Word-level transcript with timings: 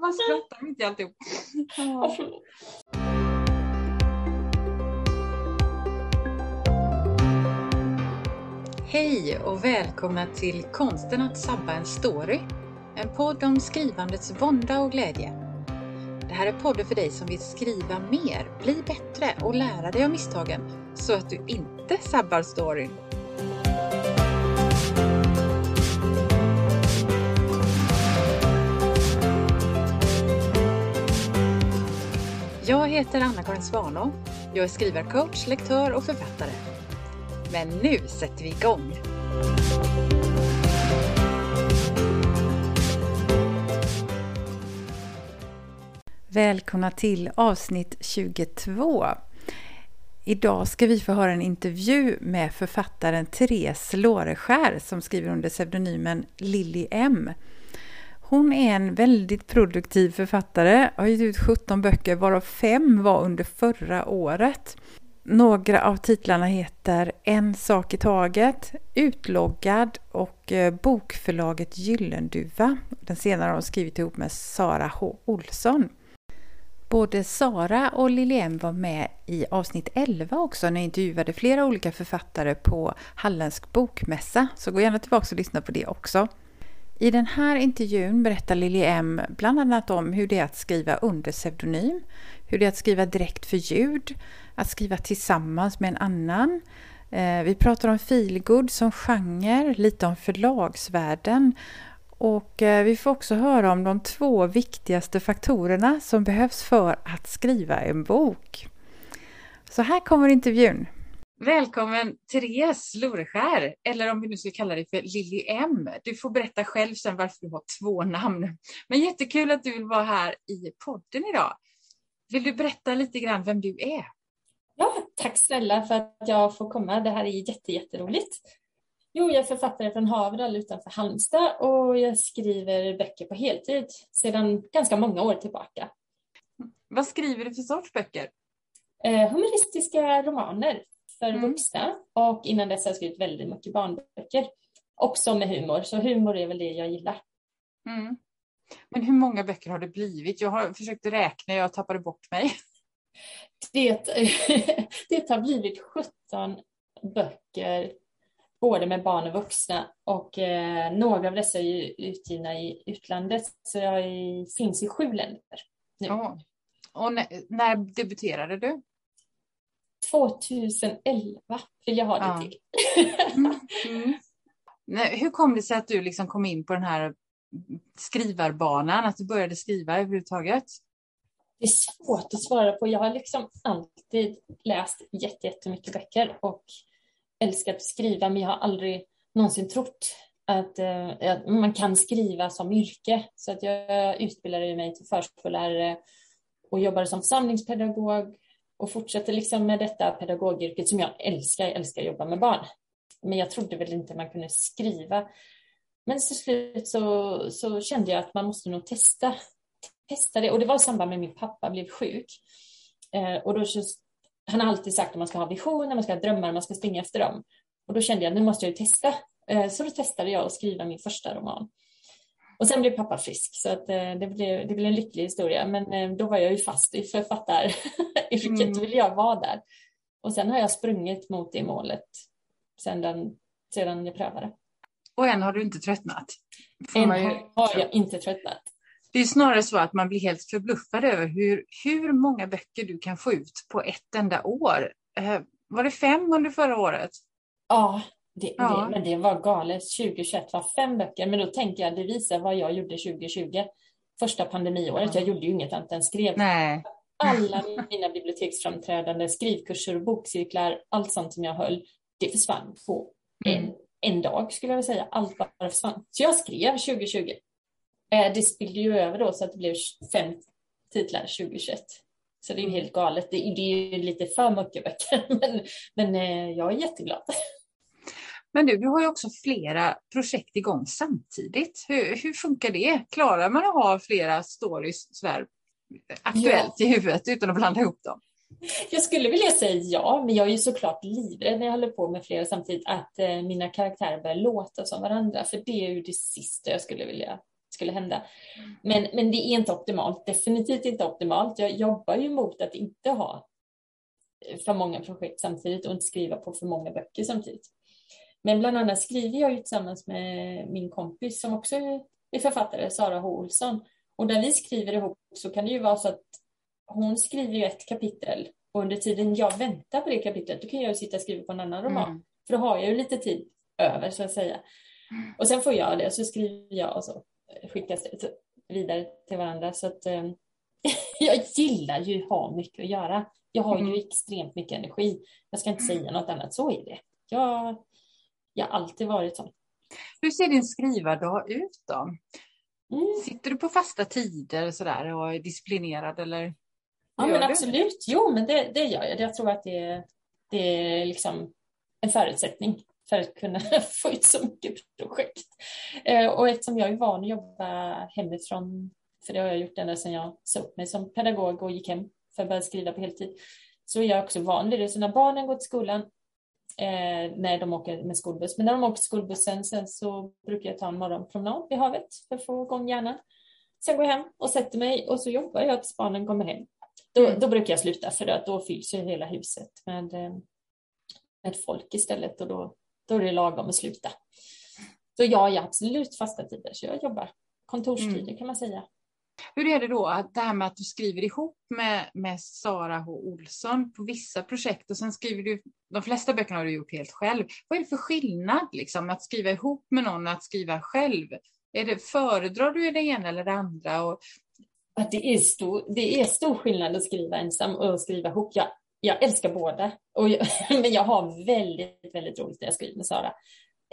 Bara 0.00 0.12
skrattar 0.12 0.66
mitt 0.66 0.80
i 0.80 0.84
alltihop. 0.84 1.16
Ja. 1.76 2.16
Hej 8.86 9.38
och 9.44 9.64
välkomna 9.64 10.26
till 10.26 10.62
Konsten 10.72 11.20
att 11.20 11.38
sabba 11.38 11.72
en 11.72 11.84
story. 11.84 12.40
En 12.96 13.08
podd 13.16 13.44
om 13.44 13.60
skrivandets 13.60 14.42
vånda 14.42 14.80
och 14.80 14.92
glädje. 14.92 15.32
Det 16.28 16.34
här 16.34 16.46
är 16.46 16.52
podden 16.52 16.86
för 16.86 16.94
dig 16.94 17.10
som 17.10 17.26
vill 17.26 17.38
skriva 17.38 17.98
mer, 18.10 18.58
bli 18.62 18.82
bättre 18.86 19.46
och 19.46 19.54
lära 19.54 19.90
dig 19.90 20.04
av 20.04 20.10
misstagen 20.10 20.60
så 20.94 21.12
att 21.12 21.30
du 21.30 21.44
inte 21.46 21.98
sabbar 22.00 22.42
storyn. 22.42 22.90
Jag 32.68 32.88
heter 32.88 33.20
Anna-Karin 33.20 33.62
Svanå. 33.62 34.12
Jag 34.54 34.64
är 34.64 34.68
skrivarcoach, 34.68 35.46
lektör 35.46 35.92
och 35.92 36.04
författare. 36.04 36.50
Men 37.52 37.68
nu 37.68 37.98
sätter 38.08 38.42
vi 38.44 38.48
igång! 38.48 38.94
Välkomna 46.28 46.90
till 46.90 47.30
avsnitt 47.34 47.96
22. 48.00 49.06
Idag 50.24 50.68
ska 50.68 50.86
vi 50.86 51.00
få 51.00 51.12
höra 51.12 51.32
en 51.32 51.42
intervju 51.42 52.18
med 52.20 52.52
författaren 52.52 53.26
Therese 53.26 53.92
Låreskär 53.94 54.78
som 54.78 55.00
skriver 55.02 55.30
under 55.30 55.48
pseudonymen 55.48 56.24
Lilly 56.36 56.86
M. 56.90 57.30
Hon 58.30 58.52
är 58.52 58.76
en 58.76 58.94
väldigt 58.94 59.46
produktiv 59.46 60.10
författare, 60.10 60.90
har 60.96 61.06
gett 61.06 61.20
ut 61.20 61.38
17 61.38 61.82
böcker 61.82 62.16
varav 62.16 62.40
fem 62.40 63.02
var 63.02 63.24
under 63.24 63.44
förra 63.44 64.08
året. 64.08 64.76
Några 65.22 65.84
av 65.84 65.96
titlarna 65.96 66.46
heter 66.46 67.12
En 67.24 67.54
sak 67.54 67.94
i 67.94 67.96
taget, 67.96 68.72
Utloggad 68.94 69.98
och 70.10 70.52
eh, 70.52 70.74
Bokförlaget 70.74 71.78
Gyllenduva. 71.78 72.76
Den 73.00 73.16
senare 73.16 73.46
har 73.46 73.52
hon 73.52 73.62
skrivit 73.62 73.98
ihop 73.98 74.16
med 74.16 74.32
Sara 74.32 74.86
H. 74.94 75.16
Olsson. 75.24 75.88
Både 76.88 77.24
Sara 77.24 77.88
och 77.88 78.10
Lilian 78.10 78.58
var 78.58 78.72
med 78.72 79.08
i 79.26 79.46
avsnitt 79.50 79.88
11 79.94 80.36
också 80.38 80.70
när 80.70 80.80
jag 80.80 80.84
intervjuade 80.84 81.32
flera 81.32 81.64
olika 81.64 81.92
författare 81.92 82.54
på 82.54 82.94
Halländsk 83.14 83.72
bokmässa. 83.72 84.48
Så 84.56 84.70
gå 84.70 84.80
gärna 84.80 84.98
tillbaka 84.98 85.26
och 85.30 85.36
lyssna 85.36 85.60
på 85.60 85.72
det 85.72 85.86
också. 85.86 86.28
I 87.00 87.10
den 87.10 87.26
här 87.26 87.56
intervjun 87.56 88.22
berättar 88.22 88.54
Lili 88.54 88.84
M 88.84 89.20
bland 89.28 89.60
annat 89.60 89.90
om 89.90 90.12
hur 90.12 90.26
det 90.26 90.38
är 90.38 90.44
att 90.44 90.56
skriva 90.56 90.94
under 90.94 91.32
pseudonym, 91.32 92.00
hur 92.46 92.58
det 92.58 92.64
är 92.64 92.68
att 92.68 92.76
skriva 92.76 93.06
direkt 93.06 93.46
för 93.46 93.56
ljud, 93.56 94.14
att 94.54 94.70
skriva 94.70 94.96
tillsammans 94.96 95.80
med 95.80 95.88
en 95.88 95.96
annan. 95.96 96.60
Eh, 97.10 97.42
vi 97.42 97.54
pratar 97.54 97.88
om 97.88 97.98
feelgood 97.98 98.70
som 98.70 98.92
genre, 98.92 99.74
lite 99.76 100.06
om 100.06 100.16
förlagsvärlden 100.16 101.52
och 102.18 102.62
eh, 102.62 102.84
vi 102.84 102.96
får 102.96 103.10
också 103.10 103.34
höra 103.34 103.72
om 103.72 103.84
de 103.84 104.00
två 104.00 104.46
viktigaste 104.46 105.20
faktorerna 105.20 106.00
som 106.00 106.24
behövs 106.24 106.62
för 106.62 106.96
att 107.04 107.26
skriva 107.26 107.80
en 107.80 108.04
bok. 108.04 108.68
Så 109.70 109.82
här 109.82 110.00
kommer 110.00 110.28
intervjun. 110.28 110.86
Välkommen 111.40 112.16
Therese 112.32 112.94
Loreskär, 112.94 113.74
eller 113.84 114.10
om 114.10 114.20
vi 114.20 114.28
nu 114.28 114.36
ska 114.36 114.50
kalla 114.50 114.74
dig 114.74 114.86
för 114.86 115.02
Lilly 115.02 115.44
M. 115.48 115.88
Du 116.04 116.14
får 116.14 116.30
berätta 116.30 116.64
själv 116.64 116.94
sen 116.94 117.16
varför 117.16 117.36
du 117.40 117.50
har 117.50 117.62
två 117.80 118.02
namn. 118.02 118.58
Men 118.88 119.00
jättekul 119.00 119.50
att 119.50 119.62
du 119.62 119.72
vill 119.72 119.84
vara 119.84 120.02
här 120.02 120.30
i 120.30 120.70
podden 120.84 121.24
idag. 121.30 121.56
Vill 122.32 122.42
du 122.42 122.52
berätta 122.52 122.94
lite 122.94 123.20
grann 123.20 123.42
vem 123.42 123.60
du 123.60 123.76
är? 123.78 124.04
Ja, 124.74 124.92
tack 125.14 125.38
snälla 125.38 125.82
för 125.82 125.94
att 125.94 126.16
jag 126.26 126.56
får 126.56 126.70
komma. 126.70 127.00
Det 127.00 127.10
här 127.10 127.24
är 127.24 127.48
jätte, 127.48 127.72
jätteroligt. 127.72 128.38
Jo, 129.12 129.30
jag 129.30 129.36
är 129.36 129.42
författare 129.42 129.92
från 129.92 130.06
Haverdal 130.06 130.56
utanför 130.56 130.90
Halmstad 130.90 131.56
och 131.60 131.98
jag 131.98 132.18
skriver 132.18 132.98
böcker 132.98 133.24
på 133.24 133.34
heltid 133.34 133.86
sedan 134.12 134.62
ganska 134.72 134.96
många 134.96 135.22
år 135.22 135.34
tillbaka. 135.34 135.90
Vad 136.88 137.06
skriver 137.06 137.44
du 137.44 137.54
för 137.54 137.62
sorts 137.62 137.92
böcker? 137.92 138.30
Eh, 139.04 139.30
humoristiska 139.30 140.22
romaner 140.22 140.82
för 141.18 141.28
mm. 141.28 141.50
vuxna 141.50 141.98
och 142.12 142.46
innan 142.46 142.68
dess 142.68 142.84
har 142.84 142.90
jag 142.90 142.96
skrivit 142.96 143.20
väldigt 143.20 143.48
mycket 143.48 143.72
barnböcker. 143.72 144.48
Också 144.94 145.34
med 145.34 145.48
humor, 145.48 145.82
så 145.82 145.96
humor 145.96 146.36
är 146.36 146.46
väl 146.46 146.58
det 146.58 146.72
jag 146.72 146.90
gillar. 146.90 147.22
Mm. 147.88 148.16
Men 148.90 149.02
hur 149.02 149.12
många 149.12 149.44
böcker 149.44 149.70
har 149.70 149.78
det 149.78 149.88
blivit? 149.88 150.40
Jag 150.40 150.50
har 150.50 150.72
försökt 150.72 151.06
räkna, 151.06 151.54
jag 151.54 151.72
tappade 151.72 151.98
bort 151.98 152.30
mig. 152.30 152.52
Det, 153.72 154.04
det 155.08 155.30
har 155.30 155.40
blivit 155.40 155.80
17 155.80 156.12
böcker, 157.14 157.92
både 158.60 158.86
med 158.86 159.02
barn 159.02 159.26
och 159.26 159.32
vuxna. 159.32 159.94
Och 160.04 160.38
eh, 160.38 160.92
några 160.92 161.28
av 161.28 161.34
dessa 161.34 161.58
är 161.58 161.94
utgivna 161.98 162.60
i 162.60 162.82
utlandet, 162.86 163.42
så 163.62 163.78
jag 163.78 163.98
är, 163.98 164.56
finns 164.56 164.82
i 164.82 164.88
sju 164.88 165.12
länder 165.12 165.60
nu. 166.00 166.08
Oh. 166.08 166.38
Och 166.92 167.12
när, 167.12 167.26
när 167.48 167.76
debuterade 167.76 168.56
du? 168.56 168.82
2011 170.10 171.40
vill 171.86 171.98
jag 171.98 172.06
ha 172.06 172.18
det 172.18 172.24
ja. 172.24 172.40
till. 172.40 172.58
mm. 173.36 173.60
Mm. 173.86 174.14
Hur 175.20 175.30
kom 175.30 175.54
det 175.54 175.62
sig 175.62 175.76
att 175.76 175.88
du 175.88 176.02
liksom 176.02 176.26
kom 176.26 176.44
in 176.44 176.64
på 176.64 176.72
den 176.72 176.82
här 176.82 177.14
skrivarbanan, 177.98 179.04
att 179.04 179.16
du 179.16 179.24
började 179.24 179.56
skriva 179.56 179.98
överhuvudtaget? 179.98 180.64
Det 181.58 181.64
är 181.64 181.68
svårt 181.68 182.34
att 182.34 182.42
svara 182.42 182.72
på. 182.72 182.86
Jag 182.86 182.98
har 182.98 183.14
liksom 183.14 183.48
alltid 183.62 184.36
läst 184.64 184.96
jättemycket 185.42 185.92
böcker 185.92 186.38
och 186.40 186.64
älskat 187.40 187.76
att 187.76 187.82
skriva, 187.82 188.28
men 188.28 188.42
jag 188.42 188.48
har 188.48 188.56
aldrig 188.56 189.04
någonsin 189.34 189.68
trott 189.68 190.14
att, 190.44 190.78
äh, 190.78 191.08
att 191.08 191.46
man 191.46 191.72
kan 191.72 191.96
skriva 191.96 192.50
som 192.50 192.72
yrke. 192.72 193.28
Så 193.34 193.52
att 193.52 193.62
jag 193.62 194.20
utbildade 194.20 194.76
mig 194.76 194.94
till 194.94 195.06
förskollärare 195.06 195.98
och 196.70 196.80
jobbade 196.80 197.06
som 197.06 197.22
samlingspedagog 197.22 198.36
och 198.78 198.90
fortsätter 198.90 199.32
liksom 199.32 199.66
med 199.66 199.78
detta 199.78 200.10
pedagogyrket 200.10 200.88
som 200.88 200.98
jag 200.98 201.10
älskar. 201.18 201.64
Jag 201.64 201.76
älskar 201.76 202.02
att 202.02 202.06
jobba 202.06 202.24
med 202.24 202.38
barn. 202.38 202.66
Men 203.22 203.38
jag 203.38 203.50
trodde 203.50 203.76
väl 203.76 203.92
inte 203.92 204.14
man 204.14 204.30
kunde 204.30 204.48
skriva. 204.50 205.28
Men 206.06 206.18
till 206.18 206.36
slut 206.36 206.88
så, 206.88 207.50
så 207.50 207.80
kände 207.80 208.10
jag 208.12 208.18
att 208.18 208.34
man 208.34 208.44
måste 208.44 208.70
nog 208.70 208.86
testa, 208.86 209.34
testa 210.08 210.40
det. 210.40 210.50
Och 210.50 210.58
det 210.58 210.66
var 210.66 210.76
i 210.76 210.78
samband 210.78 211.08
med 211.08 211.16
att 211.16 211.20
min 211.20 211.34
pappa 211.34 211.70
blev 211.70 211.88
sjuk. 211.88 212.26
Eh, 213.12 213.36
och 213.36 213.54
då 213.54 213.60
just, 213.60 214.00
han 214.50 214.60
har 214.60 214.68
alltid 214.68 214.94
sagt 214.94 215.10
att 215.10 215.18
man 215.18 215.28
ska 215.28 215.38
ha 215.38 215.46
visioner, 215.46 215.94
man 215.94 216.04
ska 216.04 216.12
ha 216.12 216.20
drömmar, 216.20 216.52
man 216.52 216.62
ska 216.62 216.74
springa 216.74 217.02
efter 217.02 217.18
dem. 217.18 217.44
Och 217.86 217.94
då 217.94 218.00
kände 218.00 218.24
jag 218.24 218.30
att 218.30 218.38
nu 218.38 218.44
måste 218.44 218.66
jag 218.66 218.70
ju 218.70 218.76
testa. 218.76 219.14
Eh, 219.46 219.68
så 219.68 219.84
då 219.84 219.90
testade 219.90 220.30
jag 220.30 220.46
att 220.46 220.52
skriva 220.52 220.84
min 220.84 220.98
första 220.98 221.34
roman. 221.34 221.68
Och 222.58 222.68
sen 222.68 222.80
blev 222.80 222.90
pappa 222.90 223.18
frisk 223.18 223.50
så 223.52 223.68
att, 223.68 223.88
eh, 223.88 224.14
det, 224.20 224.26
blev, 224.26 224.68
det 224.68 224.74
blev 224.74 224.86
en 224.86 224.94
lycklig 224.94 225.22
historia. 225.22 225.66
Men 225.66 225.92
eh, 225.92 226.16
då 226.16 226.28
var 226.28 226.38
jag 226.38 226.52
ju 226.52 226.58
fast 226.58 226.94
i 226.94 227.02
författaryrket, 227.02 228.44
mm. 228.60 228.72
då 228.72 228.80
ville 228.80 228.96
jag 228.96 229.14
vara 229.14 229.40
där. 229.40 229.60
Och 230.20 230.34
sen 230.34 230.50
har 230.50 230.58
jag 230.58 230.70
sprungit 230.70 231.30
mot 231.30 231.52
det 231.52 231.62
målet 231.62 232.04
sedan, 232.82 233.36
sedan 233.74 234.06
jag 234.06 234.14
prövade. 234.16 234.52
Och 235.14 235.26
än 235.28 235.42
har 235.42 235.52
du 235.52 235.62
inte 235.62 235.78
tröttnat? 235.78 236.26
än 236.94 237.10
har 237.54 237.78
jag 237.78 237.92
inte 237.92 238.18
tröttnat. 238.18 238.62
Det 239.12 239.18
är 239.18 239.24
snarare 239.24 239.62
så 239.62 239.78
att 239.78 239.92
man 239.92 240.08
blir 240.08 240.20
helt 240.20 240.44
förbluffad 240.50 241.04
över 241.04 241.26
hur, 241.26 241.64
hur 241.84 242.12
många 242.12 242.46
böcker 242.46 242.84
du 242.84 242.98
kan 242.98 243.16
få 243.16 243.32
ut 243.32 243.52
på 243.68 243.82
ett 243.82 244.14
enda 244.16 244.42
år. 244.42 244.92
Eh, 245.20 245.40
var 245.68 245.84
det 245.84 245.90
fem 245.90 246.32
under 246.32 246.50
förra 246.50 246.78
året? 246.78 247.10
Ja, 247.68 248.02
det, 248.38 248.54
ja. 248.58 248.84
det, 248.84 248.90
men 248.90 249.04
det 249.04 249.16
var 249.16 249.40
galet. 249.40 249.82
2021 249.98 250.52
var 250.52 250.66
fem 250.76 250.98
böcker, 250.98 251.26
men 251.26 251.38
då 251.38 251.46
tänker 251.46 251.82
jag 251.82 251.96
det 251.96 252.02
visar 252.02 252.38
vad 252.38 252.56
jag 252.56 252.72
gjorde 252.72 252.98
2020. 252.98 253.64
Första 254.20 254.44
pandemiåret. 254.44 255.14
Jag 255.14 255.24
gjorde 255.24 255.46
ju 255.46 255.52
inget 255.52 255.72
annat 255.72 255.92
än 255.92 256.02
skrev. 256.02 256.38
Nej. 256.38 256.82
Alla 257.24 257.64
mina 257.90 258.08
biblioteksframträdanden, 258.08 259.28
skrivkurser 259.28 259.96
och 259.96 260.02
bokcirklar, 260.02 260.80
allt 260.88 261.12
sånt 261.12 261.32
som 261.34 261.44
jag 261.44 261.54
höll, 261.54 261.82
det 262.20 262.28
försvann 262.28 262.74
på 262.86 263.10
mm. 263.46 263.64
en, 263.64 263.74
en 264.00 264.22
dag 264.22 264.52
skulle 264.52 264.72
jag 264.72 264.76
vilja 264.76 264.94
säga. 264.94 265.08
Allt 265.10 265.38
bara 265.38 265.70
försvann. 265.70 266.04
Så 266.10 266.22
jag 266.22 266.34
skrev 266.34 266.78
2020. 266.78 267.32
Eh, 268.10 268.32
det 268.34 268.42
spillde 268.42 268.80
ju 268.80 268.98
över 268.98 269.18
då 269.18 269.32
så 269.32 269.44
att 269.44 269.52
det 269.52 269.58
blev 269.58 269.74
fem 270.12 270.34
titlar 270.92 271.20
2021. 271.20 271.80
Så 272.40 272.54
det 272.54 272.60
är 272.60 272.64
ju 272.64 272.70
helt 272.70 272.92
galet. 272.92 273.30
Det, 273.30 273.36
det 273.36 273.60
är 273.60 273.76
ju 273.76 274.02
lite 274.02 274.26
för 274.26 274.50
mycket 274.50 274.84
böcker, 274.84 275.26
men, 275.40 275.60
men 275.94 276.14
eh, 276.14 276.50
jag 276.50 276.72
är 276.72 276.76
jätteglad. 276.76 277.22
Men 278.54 278.66
du, 278.66 278.76
du 278.76 278.88
har 278.88 279.00
ju 279.00 279.06
också 279.06 279.28
flera 279.42 279.96
projekt 280.12 280.56
igång 280.56 280.86
samtidigt. 280.86 281.84
Hur, 281.88 282.16
hur 282.22 282.32
funkar 282.32 282.70
det? 282.70 283.00
Klarar 283.10 283.50
man 283.50 283.64
att 283.64 283.74
ha 283.74 283.98
flera 283.98 284.42
stories 284.42 285.16
sådär, 285.16 285.46
aktuellt 286.22 286.74
ja. 286.76 286.86
i 286.86 286.88
huvudet 286.88 287.22
utan 287.28 287.50
att 287.50 287.56
blanda 287.56 287.80
ihop 287.80 288.02
dem? 288.02 288.20
Jag 288.90 289.02
skulle 289.02 289.30
vilja 289.30 289.50
säga 289.50 289.82
ja, 289.82 290.22
men 290.26 290.34
jag 290.34 290.46
är 290.46 290.50
ju 290.50 290.58
såklart 290.58 291.04
livrädd 291.04 291.58
när 291.58 291.66
jag 291.66 291.72
håller 291.72 291.90
på 291.90 292.08
med 292.08 292.24
flera 292.24 292.44
samtidigt 292.44 292.86
att 292.86 293.18
eh, 293.18 293.42
mina 293.42 293.68
karaktärer 293.68 294.22
börjar 294.22 294.36
låta 294.36 294.84
som 294.84 295.02
varandra, 295.02 295.44
för 295.44 295.62
det 295.66 295.86
är 295.86 295.90
ju 295.90 296.02
det 296.02 296.14
sista 296.14 296.70
jag 296.70 296.80
skulle 296.80 297.06
vilja 297.06 297.40
skulle 297.78 297.92
hända. 297.92 298.22
Men, 298.82 299.06
men 299.12 299.30
det 299.30 299.36
är 299.36 299.58
inte 299.58 299.72
optimalt, 299.72 300.26
definitivt 300.26 300.84
inte 300.84 301.04
optimalt. 301.04 301.58
Jag 301.58 301.72
jobbar 301.72 302.16
ju 302.16 302.28
mot 302.28 302.60
att 302.60 302.74
inte 302.74 303.10
ha 303.10 303.48
för 304.64 304.74
många 304.74 305.00
projekt 305.00 305.40
samtidigt 305.40 305.86
och 305.86 305.92
inte 305.92 306.04
skriva 306.04 306.36
på 306.36 306.52
för 306.52 306.66
många 306.66 306.90
böcker 306.90 307.24
samtidigt. 307.24 307.70
Men 308.44 308.60
bland 308.60 308.76
annat 308.76 308.98
skriver 309.02 309.38
jag 309.38 309.50
ju 309.50 309.56
tillsammans 309.56 310.06
med 310.06 310.68
min 310.70 310.90
kompis 310.90 311.40
som 311.40 311.54
också 311.54 311.76
är 312.30 312.38
författare, 312.38 312.90
Sara 312.90 313.20
H. 313.20 313.28
Olsson. 313.28 313.84
Och 314.16 314.26
när 314.26 314.42
vi 314.42 314.52
skriver 314.52 314.92
ihop 314.92 315.18
så 315.34 315.50
kan 315.50 315.64
det 315.64 315.70
ju 315.70 315.78
vara 315.78 315.96
så 315.96 316.08
att 316.08 316.22
hon 316.86 317.18
skriver 317.18 317.54
ju 317.54 317.64
ett 317.64 317.86
kapitel 317.88 318.48
och 318.72 318.80
under 318.80 318.96
tiden 318.96 319.34
jag 319.34 319.58
väntar 319.58 320.00
på 320.00 320.10
det 320.10 320.18
kapitlet, 320.18 320.62
då 320.62 320.68
kan 320.68 320.80
jag 320.80 320.96
sitta 320.96 321.16
och 321.16 321.22
skriva 321.22 321.44
på 321.44 321.52
en 321.52 321.60
annan 321.60 321.84
roman. 321.84 322.10
Mm. 322.10 322.22
För 322.46 322.54
då 322.54 322.60
har 322.60 322.78
jag 322.78 322.88
ju 322.88 322.96
lite 322.96 323.16
tid 323.16 323.48
över 323.78 324.10
så 324.10 324.22
att 324.22 324.32
säga. 324.32 324.60
Och 325.38 325.48
sen 325.48 325.60
får 325.60 325.72
jag 325.72 325.98
det 325.98 326.06
och 326.06 326.12
så 326.12 326.24
skriver 326.24 326.76
jag 326.76 326.96
och 326.96 327.04
så 327.04 327.22
skickas 327.72 328.02
det 328.02 328.30
vidare 328.68 329.06
till 329.28 329.38
varandra. 329.38 329.72
Så 329.72 329.86
att, 329.86 330.06
eh, 330.06 330.24
jag 331.20 331.44
gillar 331.56 332.00
ju 332.00 332.22
att 332.22 332.28
ha 332.28 332.56
mycket 332.56 332.82
att 332.82 332.90
göra. 332.90 333.26
Jag 333.52 333.62
har 333.62 333.78
ju 333.78 333.84
mm. 333.84 333.94
extremt 333.94 334.54
mycket 334.54 334.78
energi. 334.78 335.20
Jag 335.50 335.60
ska 335.60 335.70
inte 335.70 335.84
säga 335.84 336.10
något 336.10 336.28
annat, 336.28 336.54
så 336.54 336.70
är 336.70 336.84
det. 336.84 336.98
Jag, 337.30 337.84
jag 338.58 338.66
har 338.66 338.72
alltid 338.72 339.06
varit 339.06 339.36
sån. 339.36 339.50
Hur 340.20 340.30
ser 340.30 340.48
din 340.48 340.64
skrivardag 340.64 341.50
ut 341.50 341.82
då? 341.88 342.08
Mm. 342.92 343.22
Sitter 343.24 343.50
du 343.50 343.56
på 343.56 343.68
fasta 343.68 344.04
tider 344.04 344.70
sådär 344.70 345.14
och 345.14 345.34
är 345.34 345.38
disciplinerad 345.38 346.20
eller? 346.20 346.54
Ja 347.16 347.26
men 347.26 347.42
absolut, 347.42 348.04
jo 348.08 348.30
men 348.32 348.46
det, 348.46 348.70
det 348.74 348.84
gör 348.84 349.04
jag. 349.04 349.20
Jag 349.20 349.34
tror 349.34 349.50
att 349.50 349.62
det, 349.62 350.04
det 350.50 350.58
är 350.58 351.06
liksom 351.06 351.52
en 352.00 352.10
förutsättning 352.10 352.82
för 353.08 353.18
att 353.18 353.34
kunna 353.34 353.60
få 354.02 354.10
ut 354.10 354.24
så 354.24 354.46
mycket 354.46 354.74
projekt. 354.98 355.48
Eh, 356.04 356.26
och 356.26 356.48
eftersom 356.48 356.78
jag 356.78 356.88
är 356.88 356.96
van 356.96 357.20
att 357.20 357.28
jobba 357.28 357.94
hemifrån, 358.16 358.90
för 359.26 359.32
det 359.32 359.40
har 359.40 359.46
jag 359.46 359.58
gjort 359.58 359.78
ända 359.78 359.96
sedan 359.96 360.12
jag 360.12 360.36
sa 360.44 360.60
upp 360.60 360.76
mig 360.76 360.86
som 360.86 361.12
pedagog 361.12 361.62
och 361.62 361.70
gick 361.70 361.88
hem 361.88 362.08
för 362.36 362.42
att 362.42 362.48
börja 362.48 362.62
skriva 362.62 362.92
på 362.92 363.00
heltid, 363.00 363.38
så 363.84 364.00
är 364.00 364.04
jag 364.04 364.24
också 364.24 364.40
van 364.40 364.70
vid 364.70 364.80
det. 364.80 364.88
Så 364.88 364.98
när 364.98 365.08
barnen 365.12 365.46
går 365.46 365.54
till 365.54 365.64
skolan, 365.64 366.10
eh, 366.78 367.32
när 367.36 367.58
de 367.58 367.72
åker 367.72 368.02
med 368.02 368.16
skolbuss, 368.16 368.56
men 368.58 368.66
när 368.66 368.72
de 368.72 368.84
åker 368.84 369.02
skolbussen 369.02 369.64
sen 369.64 369.88
så 369.88 370.32
brukar 370.46 370.70
jag 370.70 370.78
ta 370.78 370.88
en 370.88 370.98
morgonpromenad 370.98 371.66
vid 371.70 371.78
havet 371.78 372.06
för 372.28 372.36
att 372.36 372.46
få 372.46 372.64
igång 372.64 372.88
hjärnan. 372.88 373.18
Sen 373.84 373.96
går 373.96 374.04
jag 374.04 374.12
hem 374.12 374.26
och 374.36 374.50
sätter 374.50 374.78
mig 374.78 375.08
och 375.08 375.20
så 375.20 375.30
jobbar 375.30 375.60
jag 375.60 375.82
tills 375.82 375.96
barnen 375.96 376.26
kommer 376.26 376.44
hem. 376.44 376.66
Då, 377.14 377.26
mm. 377.26 377.40
då 377.40 377.48
brukar 377.48 377.72
jag 377.72 377.80
sluta 377.80 378.10
för 378.10 378.26
att 378.26 378.46
då 378.46 378.60
fylls 378.60 378.94
ju 378.94 378.98
hela 378.98 379.26
huset 379.26 379.70
med, 379.86 380.14
eh, 380.14 380.36
med 381.42 381.56
folk 381.66 381.94
istället 381.94 382.40
och 382.40 382.48
då, 382.48 382.74
då 383.08 383.14
är 383.14 383.20
det 383.20 383.32
lagom 383.32 383.68
att 383.68 383.74
sluta. 383.74 384.08
Så 385.16 385.24
jag 385.24 385.56
är 385.56 385.60
absolut 385.60 386.16
fasta 386.16 386.44
tider, 386.44 386.70
så 386.72 386.86
jag 386.86 387.02
jobbar 387.02 387.30
kontorstider 387.66 388.22
mm. 388.22 388.36
kan 388.36 388.46
man 388.46 388.56
säga. 388.56 388.84
Hur 389.54 389.66
är 389.66 389.80
det 389.80 389.88
då, 389.88 390.24
det 390.34 390.40
här 390.40 390.54
med 390.54 390.66
att 390.66 390.76
du 390.76 390.84
skriver 390.84 391.24
ihop 391.24 391.56
med, 391.76 392.10
med 392.14 392.40
Sara 392.40 392.98
H. 392.98 393.12
Olsson 393.12 393.92
på 393.92 394.04
vissa 394.04 394.42
projekt 394.42 394.90
och 394.90 394.96
sen 394.96 395.12
skriver 395.12 395.42
du, 395.42 395.62
de 395.90 396.02
flesta 396.02 396.34
böckerna 396.34 396.60
har 396.60 396.64
du 396.64 396.72
gjort 396.72 396.92
helt 396.92 397.12
själv. 397.12 397.44
Vad 397.68 397.76
är 397.76 397.82
det 397.82 397.88
för 397.88 397.96
skillnad 397.96 398.68
liksom, 398.72 399.10
att 399.10 399.22
skriva 399.22 399.50
ihop 399.50 399.86
med 399.90 400.04
någon 400.04 400.26
och 400.26 400.32
att 400.32 400.44
skriva 400.44 400.80
själv? 400.80 401.28
Är 401.72 401.84
det, 401.84 402.02
föredrar 402.02 402.70
du 402.70 402.90
det 402.90 403.00
ena 403.00 403.28
eller 403.28 403.44
det 403.44 403.52
andra? 403.52 404.02
Och... 404.02 404.18
Att 405.00 405.10
det, 405.10 405.34
är 405.34 405.38
stor, 405.38 405.94
det 405.94 406.20
är 406.20 406.24
stor 406.24 406.54
skillnad 406.54 406.96
att 406.96 407.04
skriva 407.04 407.36
ensam 407.36 407.76
och 407.76 407.94
att 407.94 408.00
skriva 408.00 408.28
ihop. 408.28 408.50
Jag, 408.54 408.66
jag 409.00 409.22
älskar 409.22 409.54
båda, 409.54 409.92
och 410.14 410.28
jag, 410.28 410.46
men 410.70 410.92
jag 410.92 411.04
har 411.04 411.46
väldigt, 411.46 412.14
väldigt 412.14 412.38
roligt 412.38 412.60
när 412.60 412.66
jag 412.66 412.74
skriver 412.74 412.96
med 412.96 413.06
Sara. 413.06 413.32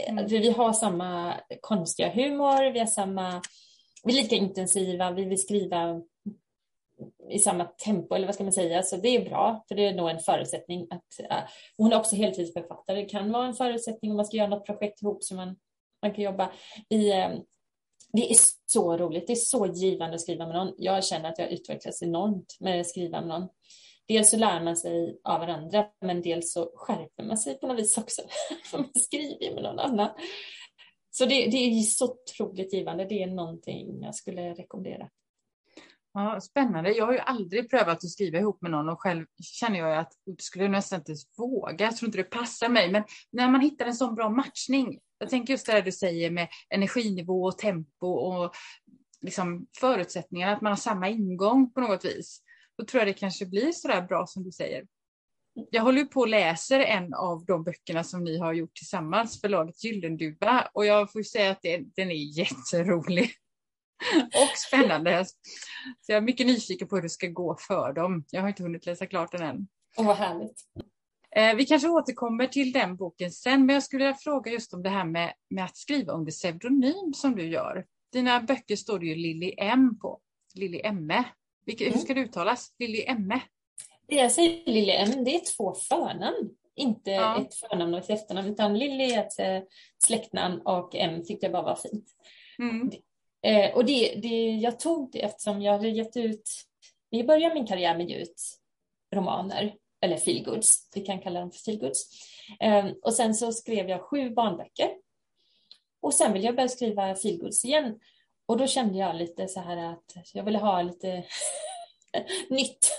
Mm. 0.07 0.27
Vi 0.27 0.49
har 0.49 0.73
samma 0.73 1.33
konstiga 1.61 2.09
humor, 2.09 2.71
vi 2.71 2.79
har 2.79 2.85
samma 2.85 3.41
vi 4.05 4.19
är 4.19 4.23
lika 4.23 4.35
intensiva, 4.35 5.11
vi 5.11 5.25
vill 5.25 5.41
skriva 5.41 6.01
i 7.29 7.39
samma 7.39 7.65
tempo, 7.65 8.15
eller 8.15 8.25
vad 8.25 8.35
ska 8.35 8.43
man 8.43 8.53
säga, 8.53 8.83
så 8.83 8.97
det 8.97 9.09
är 9.09 9.29
bra, 9.29 9.65
för 9.67 9.75
det 9.75 9.85
är 9.85 9.93
nog 9.93 10.09
en 10.09 10.19
förutsättning. 10.19 10.87
att 10.89 11.19
uh, 11.19 11.37
Hon 11.77 11.93
är 11.93 11.97
också 11.97 12.15
heltidsförfattare, 12.15 13.01
det 13.01 13.05
kan 13.05 13.31
vara 13.31 13.45
en 13.45 13.53
förutsättning 13.53 14.11
om 14.11 14.17
man 14.17 14.25
ska 14.25 14.37
göra 14.37 14.47
något 14.47 14.65
projekt 14.65 15.01
ihop 15.01 15.23
så 15.23 15.35
man, 15.35 15.55
man 16.01 16.13
kan 16.13 16.23
jobba. 16.23 16.51
i. 16.89 17.13
uh, 17.13 17.39
det 18.13 18.31
är 18.31 18.37
så 18.65 18.97
roligt, 18.97 19.27
det 19.27 19.33
är 19.33 19.35
så 19.35 19.65
givande 19.65 20.15
att 20.15 20.21
skriva 20.21 20.47
med 20.47 20.55
någon. 20.55 20.73
Jag 20.77 21.05
känner 21.05 21.29
att 21.29 21.39
jag 21.39 21.51
utvecklas 21.51 22.03
enormt 22.03 22.57
med 22.59 22.81
att 22.81 22.87
skriva 22.87 23.19
med 23.19 23.29
någon. 23.29 23.49
Dels 24.07 24.29
så 24.29 24.37
lär 24.37 24.63
man 24.63 24.75
sig 24.75 25.19
av 25.23 25.39
varandra, 25.39 25.85
men 26.01 26.21
dels 26.21 26.53
så 26.53 26.71
skärper 26.75 27.23
man 27.23 27.37
sig 27.37 27.59
på 27.59 27.67
något 27.67 27.79
vis 27.79 27.97
också, 27.97 28.21
för 28.71 28.77
man 28.77 28.89
skriver 28.95 29.53
med 29.53 29.63
någon 29.63 29.79
annan. 29.79 30.09
Så 31.17 31.25
det, 31.25 31.47
det 31.47 31.57
är 31.57 31.81
så 31.81 32.05
otroligt 32.05 32.73
givande. 32.73 33.05
Det 33.05 33.23
är 33.23 33.27
någonting 33.27 34.01
jag 34.01 34.15
skulle 34.15 34.53
rekommendera. 34.53 35.09
Ja, 36.13 36.41
spännande. 36.41 36.91
Jag 36.91 37.05
har 37.05 37.13
ju 37.13 37.19
aldrig 37.19 37.69
prövat 37.69 37.97
att 37.97 38.09
skriva 38.09 38.39
ihop 38.39 38.61
med 38.61 38.71
någon 38.71 38.89
och 38.89 39.01
själv 39.01 39.25
känner 39.41 39.79
jag 39.79 39.97
att 39.97 40.13
jag 40.23 40.41
skulle 40.41 40.67
nästan 40.67 40.99
inte 40.99 41.13
våga. 41.37 41.85
Jag 41.85 41.97
tror 41.97 42.07
inte 42.07 42.17
det 42.17 42.23
passar 42.23 42.69
mig. 42.69 42.91
Men 42.91 43.03
när 43.31 43.49
man 43.49 43.61
hittar 43.61 43.85
en 43.85 43.95
sån 43.95 44.15
bra 44.15 44.29
matchning. 44.29 44.99
Jag 45.17 45.29
tänker 45.29 45.53
just 45.53 45.65
det 45.65 45.71
där 45.71 45.81
du 45.81 45.91
säger 45.91 46.31
med 46.31 46.47
energinivå 46.69 47.43
och 47.43 47.57
tempo 47.57 48.07
och 48.07 48.55
liksom 49.21 49.67
förutsättningar, 49.79 50.53
att 50.53 50.61
man 50.61 50.71
har 50.71 50.77
samma 50.77 51.09
ingång 51.09 51.73
på 51.73 51.81
något 51.81 52.05
vis. 52.05 52.41
Då 52.77 52.85
tror 52.85 53.01
jag 53.01 53.07
det 53.07 53.13
kanske 53.13 53.45
blir 53.45 53.71
så 53.71 53.87
där 53.87 54.01
bra 54.01 54.27
som 54.27 54.43
du 54.43 54.51
säger. 54.51 54.85
Jag 55.71 55.81
håller 55.81 56.05
på 56.05 56.19
och 56.19 56.27
läser 56.27 56.79
en 56.79 57.13
av 57.13 57.45
de 57.45 57.63
böckerna 57.63 58.03
som 58.03 58.23
ni 58.23 58.37
har 58.37 58.53
gjort 58.53 58.75
tillsammans, 58.75 59.41
förlaget 59.41 59.83
Gyllenduva, 59.83 60.69
och 60.73 60.85
jag 60.85 61.11
får 61.11 61.23
säga 61.23 61.51
att 61.51 61.61
det, 61.61 61.77
den 61.95 62.11
är 62.11 62.37
jätterolig 62.39 63.31
och 64.25 64.57
spännande. 64.57 65.25
Så 66.01 66.11
jag 66.11 66.17
är 66.17 66.21
mycket 66.21 66.47
nyfiken 66.47 66.87
på 66.87 66.95
hur 66.95 67.03
det 67.03 67.09
ska 67.09 67.27
gå 67.27 67.57
för 67.67 67.93
dem. 67.93 68.25
Jag 68.29 68.41
har 68.41 68.47
inte 68.47 68.63
hunnit 68.63 68.85
läsa 68.85 69.05
klart 69.05 69.31
den 69.31 69.41
än. 69.41 69.67
Och 69.97 70.05
vad 70.05 70.17
härligt. 70.17 70.61
Eh, 71.35 71.55
vi 71.55 71.65
kanske 71.65 71.89
återkommer 71.89 72.47
till 72.47 72.71
den 72.71 72.95
boken 72.95 73.31
sen, 73.31 73.65
men 73.65 73.73
jag 73.73 73.83
skulle 73.83 74.05
vilja 74.05 74.17
fråga 74.17 74.51
just 74.51 74.73
om 74.73 74.83
det 74.83 74.89
här 74.89 75.05
med, 75.05 75.33
med 75.49 75.65
att 75.65 75.77
skriva 75.77 76.13
under 76.13 76.31
pseudonym 76.31 77.13
som 77.13 77.35
du 77.35 77.47
gör. 77.47 77.85
Dina 78.11 78.41
böcker 78.41 78.75
står 78.75 78.99
det 78.99 79.05
ju 79.05 79.15
Lilly 79.15 79.53
M 79.57 79.99
på, 80.01 80.21
Lilly 80.53 80.81
Emme. 80.83 81.23
Vilka, 81.65 81.83
mm. 81.83 81.93
Hur 81.93 82.01
ska 82.01 82.13
det 82.13 82.21
uttalas? 82.21 82.75
Lilly 82.79 83.03
Emme? 83.07 83.41
Det 84.07 84.15
jag 84.15 84.31
säger 84.31 84.65
Lilly 84.65 84.91
M, 84.91 85.23
det 85.23 85.35
är 85.35 85.55
två 85.55 85.73
förnamn. 85.73 86.49
Inte 86.75 87.11
ja. 87.11 87.41
ett 87.41 87.55
förnamn 87.55 87.93
och 87.93 87.99
ett 87.99 88.09
efternamn, 88.09 88.47
utan 88.47 88.77
Lilly 88.77 89.03
är 89.03 89.19
ett 89.19 89.39
äh, 89.39 89.69
släktnamn 90.05 90.61
och 90.61 90.95
M 90.95 91.23
tyckte 91.25 91.45
jag 91.45 91.53
bara 91.53 91.63
var 91.63 91.75
fint. 91.75 92.05
Mm. 92.59 92.91
Eh, 93.45 93.75
och 93.75 93.85
det, 93.85 94.15
det, 94.15 94.51
jag 94.51 94.79
tog 94.79 95.11
det 95.11 95.21
eftersom 95.21 95.61
jag 95.61 95.71
hade 95.71 95.89
gett 95.89 96.17
ut, 96.17 96.49
i 97.11 97.23
början 97.23 97.53
min 97.53 97.67
karriär 97.67 97.97
med 97.97 98.11
ut 98.11 98.41
romaner, 99.15 99.75
eller 100.01 100.15
feelgoods, 100.15 100.89
vi 100.95 101.01
kan 101.01 101.19
kalla 101.19 101.39
dem 101.39 101.51
för 101.51 101.59
feelgoods. 101.59 102.09
Eh, 102.59 102.85
och 103.01 103.13
sen 103.13 103.35
så 103.35 103.51
skrev 103.51 103.89
jag 103.89 104.01
sju 104.01 104.29
barnböcker. 104.29 104.89
Och 106.01 106.13
sen 106.13 106.33
ville 106.33 106.45
jag 106.45 106.55
börja 106.55 106.69
skriva 106.69 107.11
feelgoods 107.11 107.65
igen. 107.65 107.99
Och 108.45 108.57
då 108.57 108.67
kände 108.67 108.97
jag 108.97 109.15
lite 109.15 109.47
så 109.47 109.59
här 109.59 109.77
att 109.77 110.33
jag 110.33 110.43
ville 110.43 110.57
ha 110.57 110.81
lite 110.81 111.23
nytt. 112.49 112.91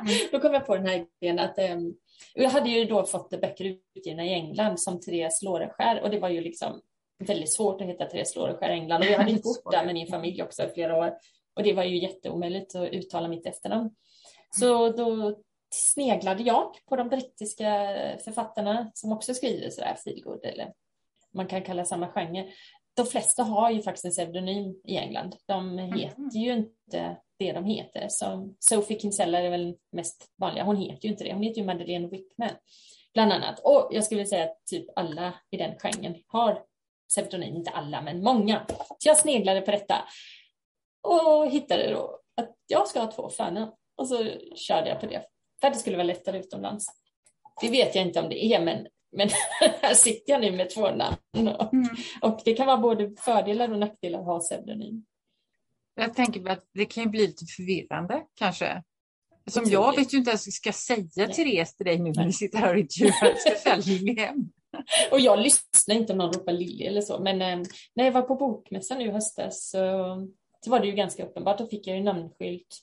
Mm. 0.00 0.12
Då 0.32 0.40
kom 0.40 0.54
jag 0.54 0.66
på 0.66 0.76
den 0.76 0.86
här 0.86 1.06
idén 1.20 1.38
att 1.38 1.58
um, 1.58 1.96
jag 2.34 2.50
hade 2.50 2.70
ju 2.70 2.84
då 2.84 3.06
fått 3.06 3.30
böcker 3.30 3.76
utgivna 3.94 4.24
i 4.24 4.32
England 4.32 4.80
som 4.80 5.00
Therese 5.00 5.42
Låreskär 5.42 6.02
och 6.02 6.10
det 6.10 6.18
var 6.18 6.28
ju 6.28 6.40
liksom 6.40 6.80
väldigt 7.18 7.52
svårt 7.52 7.80
att 7.80 7.86
hitta 7.86 8.04
Therese 8.04 8.36
Låreskär 8.36 8.70
i 8.70 8.72
England 8.72 9.00
och 9.00 9.06
jag 9.06 9.18
hade 9.18 9.32
bott 9.32 9.70
där 9.70 9.84
med 9.84 9.94
min 9.94 10.06
familj 10.06 10.42
också 10.42 10.62
i 10.62 10.68
flera 10.68 10.96
år 10.96 11.14
och 11.56 11.62
det 11.62 11.72
var 11.72 11.84
ju 11.84 11.98
jätteomöjligt 11.98 12.74
att 12.74 12.88
uttala 12.88 13.28
mitt 13.28 13.46
efternamn. 13.46 13.90
Så 14.50 14.88
då 14.88 15.36
sneglade 15.70 16.42
jag 16.42 16.74
på 16.88 16.96
de 16.96 17.08
brittiska 17.08 17.66
författarna 18.24 18.90
som 18.94 19.12
också 19.12 19.34
skriver 19.34 19.70
sådär 19.70 19.96
feelgood 20.04 20.44
eller 20.44 20.72
man 21.34 21.46
kan 21.46 21.62
kalla 21.62 21.84
samma 21.84 22.08
genre. 22.08 22.52
De 22.94 23.06
flesta 23.06 23.42
har 23.42 23.70
ju 23.70 23.82
faktiskt 23.82 24.04
en 24.04 24.10
pseudonym 24.10 24.80
i 24.84 24.96
England. 24.96 25.36
De 25.46 25.78
heter 25.78 26.38
ju 26.38 26.52
inte 26.52 27.16
det 27.38 27.52
de 27.52 27.64
heter. 27.64 28.06
Så 28.08 28.54
Sophie 28.58 28.98
Kinsella 28.98 29.40
är 29.40 29.50
väl 29.50 29.76
mest 29.92 30.26
vanliga. 30.36 30.64
Hon 30.64 30.76
heter 30.76 31.04
ju 31.04 31.08
inte 31.08 31.24
det. 31.24 31.32
Hon 31.32 31.42
heter 31.42 31.60
ju 31.60 31.66
Madeleine 31.66 32.08
Wickman 32.08 32.50
bland 33.14 33.32
annat. 33.32 33.58
Och 33.58 33.88
jag 33.90 34.04
skulle 34.04 34.26
säga 34.26 34.44
att 34.44 34.66
typ 34.66 34.86
alla 34.96 35.34
i 35.50 35.56
den 35.56 35.78
genren 35.78 36.14
har 36.26 36.62
pseudonym, 37.08 37.56
inte 37.56 37.70
alla, 37.70 38.02
men 38.02 38.22
många. 38.22 38.66
Så 38.98 39.08
jag 39.08 39.16
sneglade 39.16 39.60
på 39.60 39.70
detta 39.70 40.04
och 41.02 41.50
hittade 41.50 41.90
då 41.90 42.20
att 42.36 42.56
jag 42.66 42.88
ska 42.88 43.00
ha 43.00 43.12
två 43.12 43.28
förnamn 43.28 43.72
och 43.96 44.08
så 44.08 44.24
körde 44.54 44.88
jag 44.88 45.00
på 45.00 45.06
det 45.06 45.26
för 45.60 45.68
att 45.68 45.74
det 45.74 45.80
skulle 45.80 45.96
vara 45.96 46.06
lättare 46.06 46.38
utomlands. 46.38 46.86
Det 47.60 47.68
vet 47.68 47.94
jag 47.94 48.04
inte 48.04 48.20
om 48.20 48.28
det 48.28 48.44
är, 48.44 48.60
men, 48.60 48.86
men 49.12 49.28
här 49.82 49.94
sitter 49.94 50.32
jag 50.32 50.40
nu 50.40 50.52
med 50.52 50.70
två 50.70 50.90
namn 50.90 51.48
och, 51.48 51.74
mm. 51.74 51.88
och 52.22 52.40
det 52.44 52.54
kan 52.54 52.66
vara 52.66 52.76
både 52.76 53.16
fördelar 53.18 53.72
och 53.72 53.78
nackdelar 53.78 54.18
att 54.18 54.26
ha 54.26 54.40
pseudonym. 54.40 55.04
Jag 55.96 56.14
tänker 56.14 56.48
att 56.48 56.64
det 56.74 56.84
kan 56.84 57.04
ju 57.04 57.10
bli 57.10 57.26
lite 57.26 57.44
förvirrande 57.56 58.22
kanske. 58.34 58.82
Som 59.50 59.64
jag 59.64 59.96
vet 59.96 60.14
ju 60.14 60.18
inte 60.18 60.30
ens 60.30 60.54
ska 60.54 60.72
säga 60.72 61.06
Nej. 61.16 61.32
Therese 61.32 61.76
till 61.76 61.86
dig 61.86 61.98
nu 61.98 62.12
när 62.12 62.26
vi 62.26 62.32
sitter 62.32 62.58
här 62.58 62.74
och 62.74 62.80
intervjuar. 62.80 63.16
Jag 63.20 63.40
ska 63.40 63.54
säga 63.54 63.76
Lilly 63.76 64.16
och 65.10 65.20
jag 65.20 65.38
lyssnar 65.38 65.94
inte 65.94 66.12
om 66.12 66.18
någon 66.18 66.32
ropar 66.32 66.52
Lilly 66.52 66.84
eller 66.84 67.00
så, 67.00 67.18
men 67.18 67.42
eh, 67.42 67.66
när 67.94 68.04
jag 68.04 68.12
var 68.12 68.22
på 68.22 68.34
bokmässan 68.34 68.98
nu 68.98 69.04
i 69.04 69.10
höstas 69.10 69.70
så, 69.70 69.78
så 70.64 70.70
var 70.70 70.80
det 70.80 70.86
ju 70.86 70.92
ganska 70.92 71.24
uppenbart. 71.24 71.58
Då 71.58 71.66
fick 71.66 71.86
jag 71.86 71.96
ju 71.96 72.02
namnskylt 72.02 72.78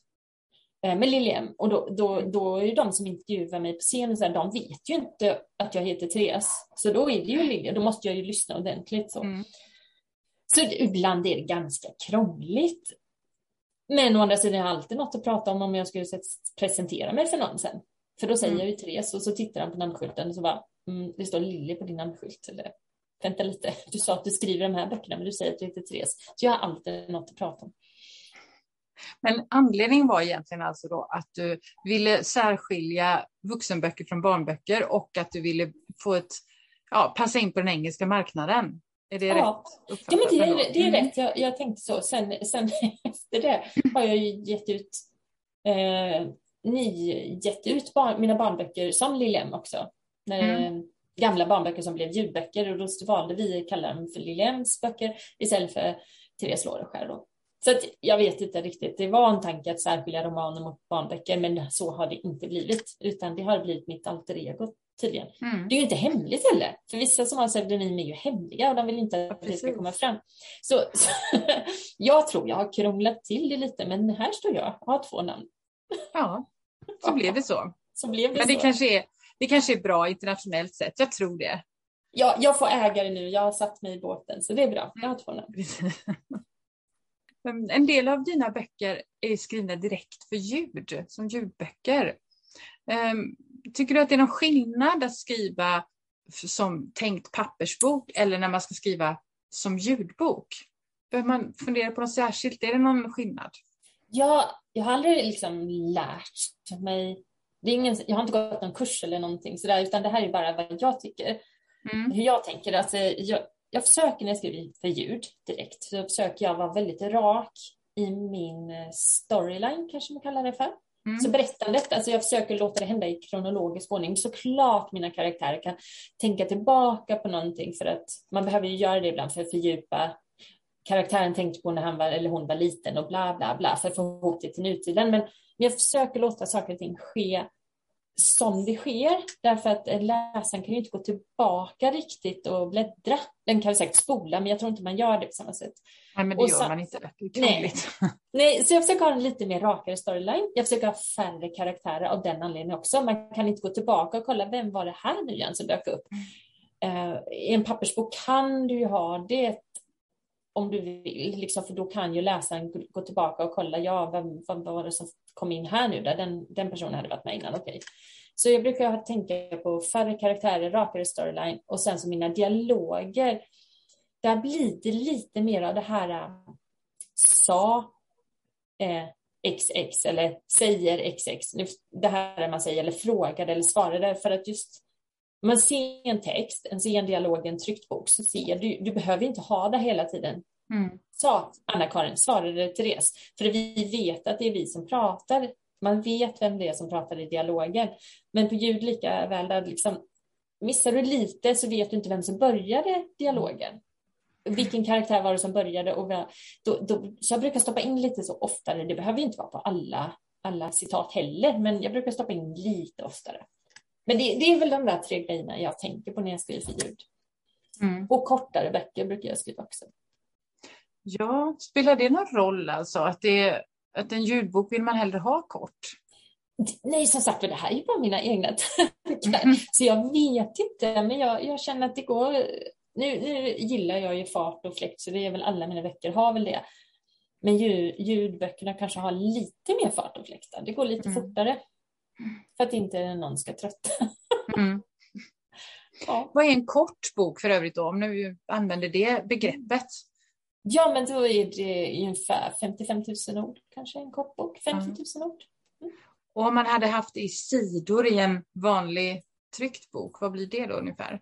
eh, 0.86 0.96
med 0.96 1.10
Liljem 1.10 1.48
och 1.58 1.70
då, 1.70 1.90
då, 1.98 2.22
då 2.22 2.58
är 2.58 2.64
ju 2.64 2.74
de 2.74 2.92
som 2.92 3.08
intervjuar 3.08 3.60
mig 3.60 3.74
på 3.74 3.80
scenen, 3.80 4.18
så 4.18 4.24
här, 4.24 4.34
de 4.34 4.52
vet 4.52 4.90
ju 4.90 4.96
inte 4.96 5.42
att 5.58 5.76
jag 5.76 5.82
heter 5.82 6.08
Therese. 6.08 6.52
Så 6.76 6.94
då 6.94 7.10
är 7.10 7.20
det 7.20 7.32
ju 7.32 7.44
Lilja, 7.44 7.74
då 7.74 7.82
måste 7.82 8.08
jag 8.08 8.18
ju 8.18 8.24
lyssna 8.24 8.58
ordentligt. 8.58 9.12
Så, 9.12 9.24
mm. 9.24 9.44
så 10.56 10.62
ibland 10.62 11.28
är 11.28 11.36
det 11.36 11.42
ganska 11.42 11.88
krångligt. 12.08 12.90
Men 13.96 14.16
å 14.16 14.22
andra 14.22 14.38
sidan 14.38 14.62
har 14.62 14.68
jag 14.68 14.78
alltid 14.78 14.98
något 14.98 15.16
att 15.16 15.24
prata 15.24 15.52
om 15.52 15.62
om 15.62 15.76
jag 15.76 15.88
skulle 15.88 16.06
presentera 16.60 17.14
mig 17.14 17.26
för 17.26 17.38
någon 17.38 17.60
sen. 17.60 17.80
För 18.20 18.28
då 18.28 18.38
säger 18.38 18.54
mm. 18.54 18.66
jag 18.66 18.70
ju 18.70 18.76
Therese 18.76 19.14
och 19.14 19.22
så 19.22 19.32
tittar 19.32 19.62
han 19.62 19.72
på 19.72 19.78
namnskylten 19.78 20.28
och 20.28 20.36
så 20.36 20.42
bara, 20.42 20.64
mm, 20.88 21.14
det 21.18 21.26
står 21.26 21.40
Lilly 21.40 21.76
på 21.76 21.86
din 21.86 21.96
namnskylt. 21.96 22.50
Eller, 22.50 22.72
vänta 23.24 23.44
lite, 23.44 23.74
du 23.92 23.98
sa 23.98 24.14
att 24.14 24.24
du 24.24 24.32
skriver 24.32 24.70
de 24.70 24.76
här 24.76 24.90
böckerna 24.90 25.16
men 25.16 25.26
du 25.26 25.32
säger 25.32 25.52
att 25.52 25.60
du 25.60 25.66
heter 25.66 25.82
Therese. 25.82 26.16
Så 26.36 26.46
jag 26.46 26.52
har 26.52 26.60
alltid 26.60 27.10
något 27.10 27.30
att 27.30 27.38
prata 27.38 27.66
om. 27.66 27.74
Men 29.22 29.46
anledningen 29.50 30.08
var 30.08 30.22
egentligen 30.22 30.62
alltså 30.62 30.88
då 30.88 31.08
att 31.12 31.30
du 31.36 31.60
ville 31.84 32.24
särskilja 32.24 33.26
vuxenböcker 33.44 34.06
från 34.06 34.22
barnböcker 34.22 34.94
och 34.94 35.18
att 35.18 35.32
du 35.32 35.42
ville 35.42 35.72
få 36.04 36.14
ett, 36.14 36.32
ja, 36.92 37.14
passa 37.18 37.40
in 37.40 37.54
på 37.54 37.60
den 37.60 37.70
engelska 37.70 38.06
marknaden. 38.06 38.82
Är 39.14 39.20
det 39.20 39.26
ja. 39.26 39.64
rätt 39.90 40.00
Ja, 40.08 40.18
men 40.18 40.40
det 40.40 40.46
är, 40.46 40.74
det 40.74 40.80
är 40.80 40.88
mm. 40.88 41.06
rätt. 41.06 41.18
Jag, 41.18 41.38
jag 41.38 41.58
tänkte 41.58 41.82
så. 41.82 42.02
Sen, 42.02 42.46
sen 42.46 42.70
efter 43.04 43.42
det 43.42 43.64
har 43.94 44.04
jag 44.04 44.18
ju 44.18 44.44
gett 44.44 44.70
ut 44.70 44.90
eh, 45.68 46.28
ni 46.64 47.40
gett 47.44 47.68
ut 47.68 47.94
barn, 47.94 48.22
mina 48.22 48.36
barnböcker 48.36 48.92
som 48.92 49.16
Liljem 49.16 49.54
också. 49.54 49.90
Mm. 50.32 50.84
Gamla 51.22 51.46
barnböcker 51.46 51.82
som 51.82 51.94
blev 51.94 52.12
ljudböcker 52.12 52.72
och 52.72 52.78
då 52.78 52.88
valde 53.08 53.36
vi 53.36 53.62
att 53.62 53.70
kalla 53.70 53.94
dem 53.94 54.08
för 54.14 54.20
Liljems 54.20 54.82
böcker 54.82 55.16
istället 55.40 55.74
för 55.74 55.96
Therese 56.42 56.66
Loreskär. 56.66 57.20
Så 57.66 57.72
att 57.72 57.86
jag 58.00 58.18
vet 58.18 58.42
inte 58.42 58.62
riktigt. 58.62 58.98
Det 58.98 59.08
var 59.08 59.30
en 59.30 59.42
tanke 59.42 59.72
att 59.72 59.82
särskilja 59.82 60.24
romaner 60.24 60.62
mot 60.62 60.88
barnböcker, 60.90 61.40
men 61.40 61.72
så 61.72 61.92
har 61.92 62.08
det 62.08 62.16
inte 62.16 62.48
blivit, 62.48 62.98
utan 63.00 63.36
det 63.36 63.44
har 63.44 63.60
blivit 63.64 63.88
mitt 63.88 64.08
alter 64.08 64.38
ego 64.38 64.74
tydligen. 65.02 65.28
Mm. 65.42 65.68
Det 65.70 65.76
är 65.76 65.78
ju 65.78 65.84
inte 65.84 65.96
hemligt 65.96 66.52
heller, 66.52 66.78
för 66.92 66.98
vissa 66.98 67.26
som 67.26 67.38
har 67.38 67.48
pseudonym 67.48 68.00
är 68.00 68.04
ju 68.04 68.14
hemliga 68.14 68.70
och 68.70 68.76
de 68.76 68.86
vill 68.86 69.00
inte 69.00 69.32
att 69.32 69.42
det 69.42 69.58
ska 69.58 69.76
komma 69.76 69.92
fram. 69.92 70.16
Så, 70.62 70.84
så 70.94 71.10
jag 71.98 72.28
tror 72.28 72.50
jag 72.50 72.56
har 72.56 72.74
krånglat 72.74 73.24
till 73.24 73.50
det 73.50 73.58
lite, 73.58 73.88
men 73.88 74.10
här 74.10 74.32
står 74.32 74.56
jag 74.56 74.78
och 74.82 74.88
har 74.88 75.04
två 75.10 75.22
namn. 75.22 75.46
Ja, 76.14 76.50
så 77.06 77.14
blev 77.14 77.34
det 77.34 77.44
så. 77.44 77.74
så 77.94 78.10
blev 78.10 78.34
det 78.34 78.38
men 78.38 78.48
det 78.48 78.54
så. 78.54 78.60
kanske, 78.60 78.98
är, 78.98 79.06
det 79.40 79.48
kanske 79.48 79.74
är 79.74 79.82
bra 79.82 80.10
internationellt 80.10 80.76
sett, 80.76 81.00
jag 81.00 81.12
tror 81.12 81.38
det. 81.38 81.64
Ja, 82.12 82.36
jag 82.40 82.60
får 82.60 82.68
ägare 82.68 83.10
nu, 83.10 83.30
jag 83.30 83.42
har 83.42 83.52
satt 83.52 83.82
mig 83.82 83.98
i 83.98 84.00
båten, 84.00 84.42
så 84.42 84.54
det 84.54 84.64
är 84.64 84.72
bra. 84.72 84.92
Jag 84.96 85.10
har 85.10 85.20
två 85.20 85.32
namn. 85.32 85.54
En 87.70 87.86
del 87.86 88.08
av 88.08 88.24
dina 88.24 88.50
böcker 88.50 89.02
är 89.22 89.38
skrivna 89.38 89.76
direkt 89.76 90.30
för 90.30 90.36
ljud, 90.36 91.04
som 91.08 91.28
ljudböcker. 91.28 92.18
Tycker 93.74 93.96
du 93.96 94.02
att 94.02 94.10
det 94.10 94.16
är 94.16 94.20
någon 94.20 94.28
skillnad 94.28 95.04
att 95.04 95.16
skriva 95.16 95.84
som 96.32 96.92
tänkt 96.96 97.32
pappersbok 97.32 98.12
eller 98.16 98.38
när 98.38 98.50
man 98.50 98.62
ska 98.62 98.74
skriva 98.74 99.18
som 99.50 99.78
ljudbok? 99.78 100.48
Behöver 101.12 101.28
man 101.28 101.54
fundera 101.54 101.92
på 101.92 102.02
något 102.02 102.14
särskilt? 102.14 102.64
Är 102.64 102.74
det 102.74 102.80
någon 102.80 103.14
skillnad? 103.14 103.52
Ja, 104.10 104.62
jag 104.74 104.84
har 104.84 104.94
aldrig 104.94 105.26
liksom 105.26 105.70
lärt 105.70 106.82
mig. 106.82 107.24
Det 107.62 107.72
är 107.72 107.76
ingen, 107.76 107.96
jag 108.08 108.16
har 108.16 108.22
inte 108.22 108.34
gått 108.34 108.62
någon 108.62 108.74
kurs 108.74 109.04
eller 109.04 109.20
någonting 109.20 109.58
sådär, 109.58 109.84
utan 109.84 110.04
det 110.04 110.10
här 110.10 110.22
är 110.22 110.32
bara 110.32 110.56
vad 110.56 110.78
jag 110.80 111.00
tycker. 111.00 111.42
Mm. 111.94 112.12
Hur 112.12 112.24
jag 112.24 112.44
tänker. 112.44 112.74
Alltså, 112.74 112.98
jag, 112.98 113.40
jag 113.70 113.86
försöker 113.86 114.26
när 114.26 114.32
jag 114.32 114.38
skriver 114.38 114.72
för 114.82 114.88
ljud 114.88 115.24
direkt, 115.48 115.84
så 115.84 116.04
försöker 116.04 116.46
jag 116.46 116.56
vara 116.56 116.74
väldigt 116.74 117.02
rak 117.02 117.52
i 117.96 118.12
min 118.12 118.72
storyline, 118.94 119.90
kanske 119.92 120.14
man 120.14 120.22
kallar 120.22 120.44
det 120.44 120.54
för. 120.54 120.72
Mm. 121.06 121.20
Så 121.20 121.30
berättandet, 121.30 121.94
alltså 121.94 122.12
jag 122.12 122.24
försöker 122.24 122.60
låta 122.60 122.80
det 122.80 122.86
hända 122.86 123.08
i 123.08 123.16
kronologisk 123.16 123.92
ordning. 123.92 124.18
Såklart 124.18 124.92
mina 124.92 125.10
karaktärer 125.10 125.64
kan 125.64 125.76
tänka 126.22 126.46
tillbaka 126.46 127.16
på 127.16 127.28
någonting 127.28 127.74
för 127.74 127.86
att 127.86 128.06
man 128.32 128.46
behöver 128.46 128.68
ju 128.68 128.76
göra 128.76 129.00
det 129.00 129.08
ibland 129.08 129.34
för 129.34 129.42
att 129.42 129.52
fördjupa 129.52 130.18
karaktären 130.84 131.34
tänkte 131.34 131.62
på 131.62 131.72
när 131.72 131.82
han 131.82 131.98
var, 131.98 132.12
eller 132.12 132.30
hon 132.30 132.48
var 132.48 132.56
liten 132.56 132.98
och 132.98 133.08
bla 133.08 133.36
bla 133.38 133.56
bla 133.58 133.76
för 133.76 133.88
att 133.88 133.96
få 133.96 134.02
ihop 134.02 134.42
det 134.42 134.54
till 134.54 134.64
nutiden. 134.64 135.12
Men 135.12 135.22
jag 135.58 135.74
försöker 135.74 136.20
låta 136.20 136.46
saker 136.46 136.74
och 136.74 136.80
ting 136.80 136.96
ske 137.00 137.44
som 138.16 138.66
det 138.66 138.76
sker, 138.76 139.18
därför 139.42 139.70
att 139.70 139.86
läsaren 139.86 140.64
kan 140.64 140.74
ju 140.74 140.78
inte 140.78 140.90
gå 140.90 141.00
tillbaka 141.00 141.92
riktigt 141.92 142.48
och 142.48 142.70
bläddra. 142.70 143.20
Den 143.46 143.62
kan 143.62 143.76
säkert 143.76 143.96
spola, 143.96 144.40
men 144.40 144.50
jag 144.50 144.60
tror 144.60 144.72
inte 144.72 144.84
man 144.84 144.98
gör 144.98 145.20
det 145.20 145.26
på 145.26 145.32
samma 145.32 145.54
sätt. 145.54 145.74
Nej, 146.16 146.26
men 146.26 146.38
det 146.38 146.44
och 146.44 146.50
gör 146.50 146.56
så, 146.56 146.68
man 146.68 146.80
inte. 146.80 147.12
Det 147.20 147.40
är 147.40 147.42
nej, 147.42 147.74
nej, 148.34 148.64
så 148.64 148.74
jag 148.74 148.84
försöker 148.84 149.06
ha 149.06 149.12
en 149.12 149.24
lite 149.24 149.46
mer 149.46 149.60
rakare 149.60 149.98
storyline. 149.98 150.52
Jag 150.56 150.66
försöker 150.66 150.88
ha 150.88 150.96
färre 151.16 151.50
karaktärer 151.50 152.06
av 152.06 152.24
den 152.24 152.44
anledningen 152.44 152.80
också. 152.80 153.02
Man 153.02 153.34
kan 153.34 153.48
inte 153.48 153.62
gå 153.62 153.70
tillbaka 153.70 154.18
och 154.18 154.26
kolla, 154.26 154.46
vem 154.46 154.72
var 154.72 154.86
det 154.86 154.96
här 154.98 155.26
nu 155.26 155.34
igen 155.34 155.56
som 155.56 155.68
dök 155.68 155.88
upp? 155.88 156.08
Mm. 156.12 156.24
Uh, 156.86 157.18
I 157.32 157.54
en 157.54 157.64
pappersbok 157.64 158.14
kan 158.26 158.68
du 158.68 158.80
ju 158.80 158.86
ha 158.86 159.26
det 159.30 159.58
om 160.54 160.72
du 160.72 160.82
vill, 160.82 161.36
liksom, 161.38 161.64
för 161.64 161.74
då 161.74 161.86
kan 161.86 162.16
ju 162.16 162.22
läsaren 162.22 162.72
gå 162.92 163.02
tillbaka 163.02 163.44
och 163.44 163.52
kolla, 163.52 163.80
ja, 163.80 164.12
vem, 164.12 164.44
vad 164.48 164.76
var 164.76 164.84
det 164.84 164.92
som 164.92 165.08
kom 165.34 165.52
in 165.52 165.66
här 165.66 165.88
nu, 165.88 166.02
där 166.02 166.18
den, 166.18 166.54
den 166.54 166.70
personen 166.70 166.94
hade 166.94 167.10
varit 167.10 167.26
med 167.26 167.36
innan, 167.36 167.54
okej. 167.54 167.78
Okay. 167.78 167.80
Så 168.36 168.50
jag 168.50 168.64
brukar 168.64 168.98
tänka 168.98 169.58
på 169.58 169.82
färre 169.82 170.14
karaktärer, 170.14 170.72
rakare 170.72 171.06
storyline 171.06 171.60
och 171.66 171.80
sen 171.80 172.00
så 172.00 172.10
mina 172.10 172.30
dialoger. 172.30 173.42
Där 174.22 174.36
blir 174.36 174.82
det 174.84 174.92
lite 174.92 175.42
mer 175.42 175.62
av 175.62 175.76
det 175.76 175.82
här 175.82 176.10
äh, 176.10 176.30
sa 177.16 177.94
eh, 178.80 179.04
XX 179.58 180.06
eller 180.06 180.40
säger 180.58 181.12
XX. 181.18 181.52
Det 181.92 182.08
här 182.08 182.50
man 182.50 182.62
säger 182.62 182.84
eller 182.84 182.92
frågade 182.92 183.52
eller 183.52 183.62
svarade 183.62 184.16
för 184.16 184.32
att 184.32 184.48
just 184.48 184.84
man 185.44 185.58
ser 185.58 186.08
en 186.08 186.22
text, 186.22 186.68
en 186.72 186.82
ser 186.82 187.00
en 187.00 187.06
dialog, 187.06 187.46
en 187.46 187.58
tryckt 187.58 187.90
bok, 187.90 188.10
så 188.10 188.24
ser 188.24 188.56
du, 188.56 188.78
du 188.82 188.92
behöver 188.92 189.26
inte 189.26 189.42
ha 189.42 189.70
det 189.70 189.78
hela 189.78 190.06
tiden. 190.06 190.44
Mm. 190.74 191.00
Sa 191.12 191.52
Anna-Karin, 191.66 192.18
svarade 192.18 192.68
Therese. 192.68 193.14
För 193.38 193.46
vi 193.46 193.90
vet 193.92 194.28
att 194.28 194.40
det 194.40 194.48
är 194.48 194.54
vi 194.54 194.66
som 194.66 194.88
pratar. 194.88 195.52
Man 195.82 196.02
vet 196.02 196.42
vem 196.42 196.58
det 196.58 196.68
är 196.68 196.74
som 196.74 196.90
pratar 196.90 197.20
i 197.20 197.26
dialogen. 197.26 197.88
Men 198.34 198.50
på 198.50 198.56
ljud 198.56 198.84
lika 198.84 199.28
väl, 199.28 199.48
där 199.48 199.66
liksom, 199.66 199.98
missar 200.62 200.92
du 200.92 201.02
lite 201.02 201.56
så 201.56 201.70
vet 201.70 201.90
du 201.90 201.96
inte 201.96 202.10
vem 202.10 202.24
som 202.24 202.38
började 202.38 203.06
dialogen. 203.20 203.80
Vilken 204.50 204.86
karaktär 204.86 205.24
var 205.24 205.32
det 205.32 205.40
som 205.40 205.54
började? 205.54 205.94
Och 205.94 206.10
då, 206.66 206.80
då, 206.80 207.14
så 207.22 207.34
jag 207.34 207.42
brukar 207.42 207.60
stoppa 207.60 207.80
in 207.80 208.02
lite 208.02 208.24
så 208.24 208.38
oftare. 208.38 208.84
Det 208.84 208.96
behöver 208.96 209.20
inte 209.20 209.38
vara 209.38 209.48
på 209.48 209.58
alla, 209.58 210.14
alla 210.42 210.72
citat 210.72 211.14
heller, 211.14 211.58
men 211.58 211.82
jag 211.82 211.92
brukar 211.92 212.12
stoppa 212.12 212.34
in 212.34 212.54
lite 212.54 213.04
oftare. 213.04 213.46
Men 214.06 214.18
det, 214.18 214.24
det, 214.24 214.46
är 214.46 214.60
väl 214.60 214.70
de 214.70 214.86
där 214.86 214.98
tre 214.98 215.24
grejerna 215.24 215.60
jag 215.60 215.80
tänker 215.80 216.12
på 216.12 216.22
när 216.22 216.32
jag 216.32 216.42
skriver 216.42 216.62
för 216.62 216.72
ljud. 216.72 217.00
Mm. 217.82 218.08
Och 218.10 218.26
kortare 218.26 218.72
böcker 218.72 219.06
brukar 219.06 219.30
jag 219.30 219.38
skriva 219.38 219.64
också. 219.64 219.86
Ja, 221.04 221.56
spelar 221.60 221.96
det 221.96 222.10
någon 222.10 222.36
roll 222.36 222.70
alltså 222.70 223.00
att, 223.00 223.22
det, 223.22 223.64
att 223.98 224.12
en 224.12 224.24
ljudbok 224.24 224.72
vill 224.72 224.84
man 224.84 224.96
hellre 224.96 225.18
ha 225.18 225.42
kort? 225.42 225.80
Nej, 226.84 227.06
som 227.06 227.22
sagt 227.22 227.42
det 227.42 227.54
här 227.54 227.72
är 227.72 227.76
ju 227.76 227.86
bara 227.86 228.00
mina 228.00 228.22
egna 228.22 228.48
tankar. 229.24 229.44
Mm. 229.44 229.56
Så 229.72 229.84
jag 229.84 230.12
vet 230.12 230.60
inte, 230.60 231.04
men 231.04 231.20
jag, 231.20 231.46
jag 231.46 231.60
känner 231.60 231.86
att 231.88 231.96
det 231.96 232.02
går. 232.02 232.34
Nu, 232.96 233.20
nu, 233.20 233.56
gillar 233.58 233.98
jag 233.98 234.16
ju 234.16 234.26
fart 234.26 234.66
och 234.66 234.78
fläkt, 234.78 235.02
så 235.02 235.12
det 235.12 235.26
är 235.26 235.32
väl 235.32 235.44
alla 235.44 235.68
mina 235.68 235.82
böcker 235.82 236.12
har 236.12 236.34
väl 236.34 236.46
det. 236.46 236.66
Men 237.42 237.58
ljud, 237.58 237.96
ljudböckerna 238.00 238.74
kanske 238.74 239.00
har 239.00 239.12
lite 239.12 239.74
mer 239.84 239.90
fart 239.90 240.18
och 240.18 240.26
fläkt. 240.26 240.54
Det 240.66 240.72
går 240.72 240.86
lite 240.86 241.10
mm. 241.10 241.22
fortare. 241.24 241.60
För 242.58 242.64
att 242.64 242.74
inte 242.74 243.16
någon 243.16 243.38
ska 243.38 243.54
trötta. 243.54 243.90
Mm. 244.58 244.82
Ja. 246.08 246.32
Vad 246.34 246.46
är 246.46 246.50
en 246.50 246.66
kort 246.66 247.16
bok 247.16 247.42
för 247.42 247.50
övrigt 247.50 247.76
då, 247.76 247.90
om 247.90 248.00
du 248.00 248.38
använder 248.48 248.90
det 248.90 249.28
begreppet? 249.28 249.88
Ja, 250.62 250.92
men 250.94 251.06
då 251.06 251.28
är 251.28 251.46
det 251.46 252.02
ungefär 252.04 252.54
55 252.60 253.04
000 253.28 253.46
ord, 253.46 253.60
kanske 253.70 254.00
en 254.00 254.12
kort 254.12 254.36
bok. 254.36 254.60
50 254.60 255.04
000 255.20 255.30
ord. 255.30 255.44
Mm. 255.82 255.94
Och 256.34 256.46
om 256.46 256.56
man 256.56 256.66
hade 256.66 256.88
haft 256.88 257.18
i 257.18 257.28
sidor 257.28 258.08
i 258.08 258.20
en 258.20 258.44
vanlig 258.54 259.24
tryckt 259.58 259.92
bok, 259.92 260.22
vad 260.22 260.32
blir 260.32 260.48
det 260.48 260.66
då 260.66 260.74
ungefär? 260.74 261.22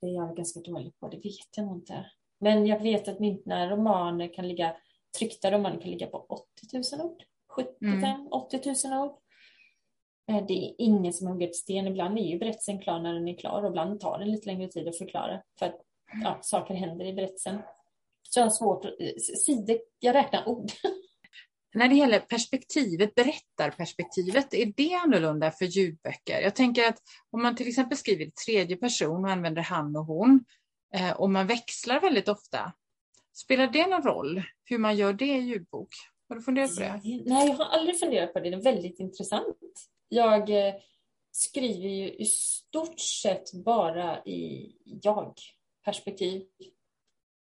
Det 0.00 0.06
är 0.06 0.14
jag 0.14 0.36
ganska 0.36 0.60
dålig 0.60 0.98
på, 1.00 1.08
det 1.08 1.16
vet 1.16 1.56
jag 1.56 1.66
nog 1.66 1.76
inte. 1.76 2.10
Men 2.40 2.66
jag 2.66 2.82
vet 2.82 3.08
att 3.08 3.20
mina 3.20 3.70
romaner 3.70 4.34
kan 4.34 4.48
ligga, 4.48 4.76
tryckta 5.18 5.50
romaner 5.50 5.80
kan 5.80 5.90
ligga 5.90 6.06
på 6.06 6.26
80 6.28 6.96
000 6.96 7.06
ord. 7.06 7.22
75 7.48 8.04
mm. 8.04 8.26
80 8.26 8.88
000 8.88 9.04
ord. 9.04 9.18
Eh, 10.28 10.46
det 10.46 10.54
är 10.54 10.74
ingen 10.78 11.12
som 11.12 11.26
hugger 11.26 11.48
ett 11.48 11.56
sten. 11.56 11.86
Ibland 11.86 12.18
är 12.18 12.22
ju 12.22 12.38
berättelsen 12.38 12.80
klar 12.80 13.00
när 13.00 13.14
den 13.14 13.28
är 13.28 13.38
klar 13.38 13.62
och 13.62 13.68
ibland 13.68 14.00
tar 14.00 14.18
det 14.18 14.24
lite 14.24 14.46
längre 14.46 14.68
tid 14.68 14.88
att 14.88 14.98
förklara 14.98 15.42
för 15.58 15.66
att 15.66 15.80
ja, 16.22 16.38
saker 16.42 16.74
händer 16.74 17.04
i 17.04 17.12
berättelsen. 17.12 17.58
Så 18.22 18.40
jag 18.40 18.44
har 18.44 18.50
svårt 18.50 18.84
att, 18.84 18.92
sidor, 19.44 19.78
jag 19.98 20.14
räknar 20.14 20.48
ord. 20.48 20.70
när 21.74 21.88
det 21.88 21.94
gäller 21.94 22.20
perspektivet, 22.20 23.14
berättarperspektivet, 23.14 24.54
är 24.54 24.72
det 24.76 24.94
annorlunda 24.94 25.50
för 25.50 25.64
ljudböcker? 25.64 26.40
Jag 26.40 26.54
tänker 26.56 26.88
att 26.88 26.98
om 27.30 27.42
man 27.42 27.56
till 27.56 27.68
exempel 27.68 27.98
skriver 27.98 28.24
i 28.24 28.30
tredje 28.30 28.76
person 28.76 29.24
och 29.24 29.30
använder 29.30 29.62
han 29.62 29.96
och 29.96 30.04
hon 30.04 30.44
eh, 30.94 31.12
och 31.12 31.30
man 31.30 31.46
växlar 31.46 32.00
väldigt 32.00 32.28
ofta, 32.28 32.72
spelar 33.34 33.66
det 33.66 33.86
någon 33.86 34.02
roll 34.02 34.42
hur 34.64 34.78
man 34.78 34.96
gör 34.96 35.12
det 35.12 35.36
i 35.36 35.40
ljudbok? 35.40 35.88
Har 36.28 36.36
du 36.36 36.42
funderat 36.42 36.74
på 36.74 36.80
det? 36.80 37.00
Nej, 37.26 37.48
jag 37.48 37.54
har 37.54 37.64
aldrig 37.64 38.00
funderat 38.00 38.32
på 38.32 38.40
det. 38.40 38.50
Det 38.50 38.56
är 38.56 38.62
väldigt 38.62 39.00
intressant. 39.00 39.56
Jag 40.14 40.50
eh, 40.50 40.74
skriver 41.32 41.88
ju 41.88 42.12
i 42.12 42.24
stort 42.24 43.00
sett 43.00 43.52
bara 43.52 44.24
i 44.24 44.72
jag-perspektiv. 44.84 46.42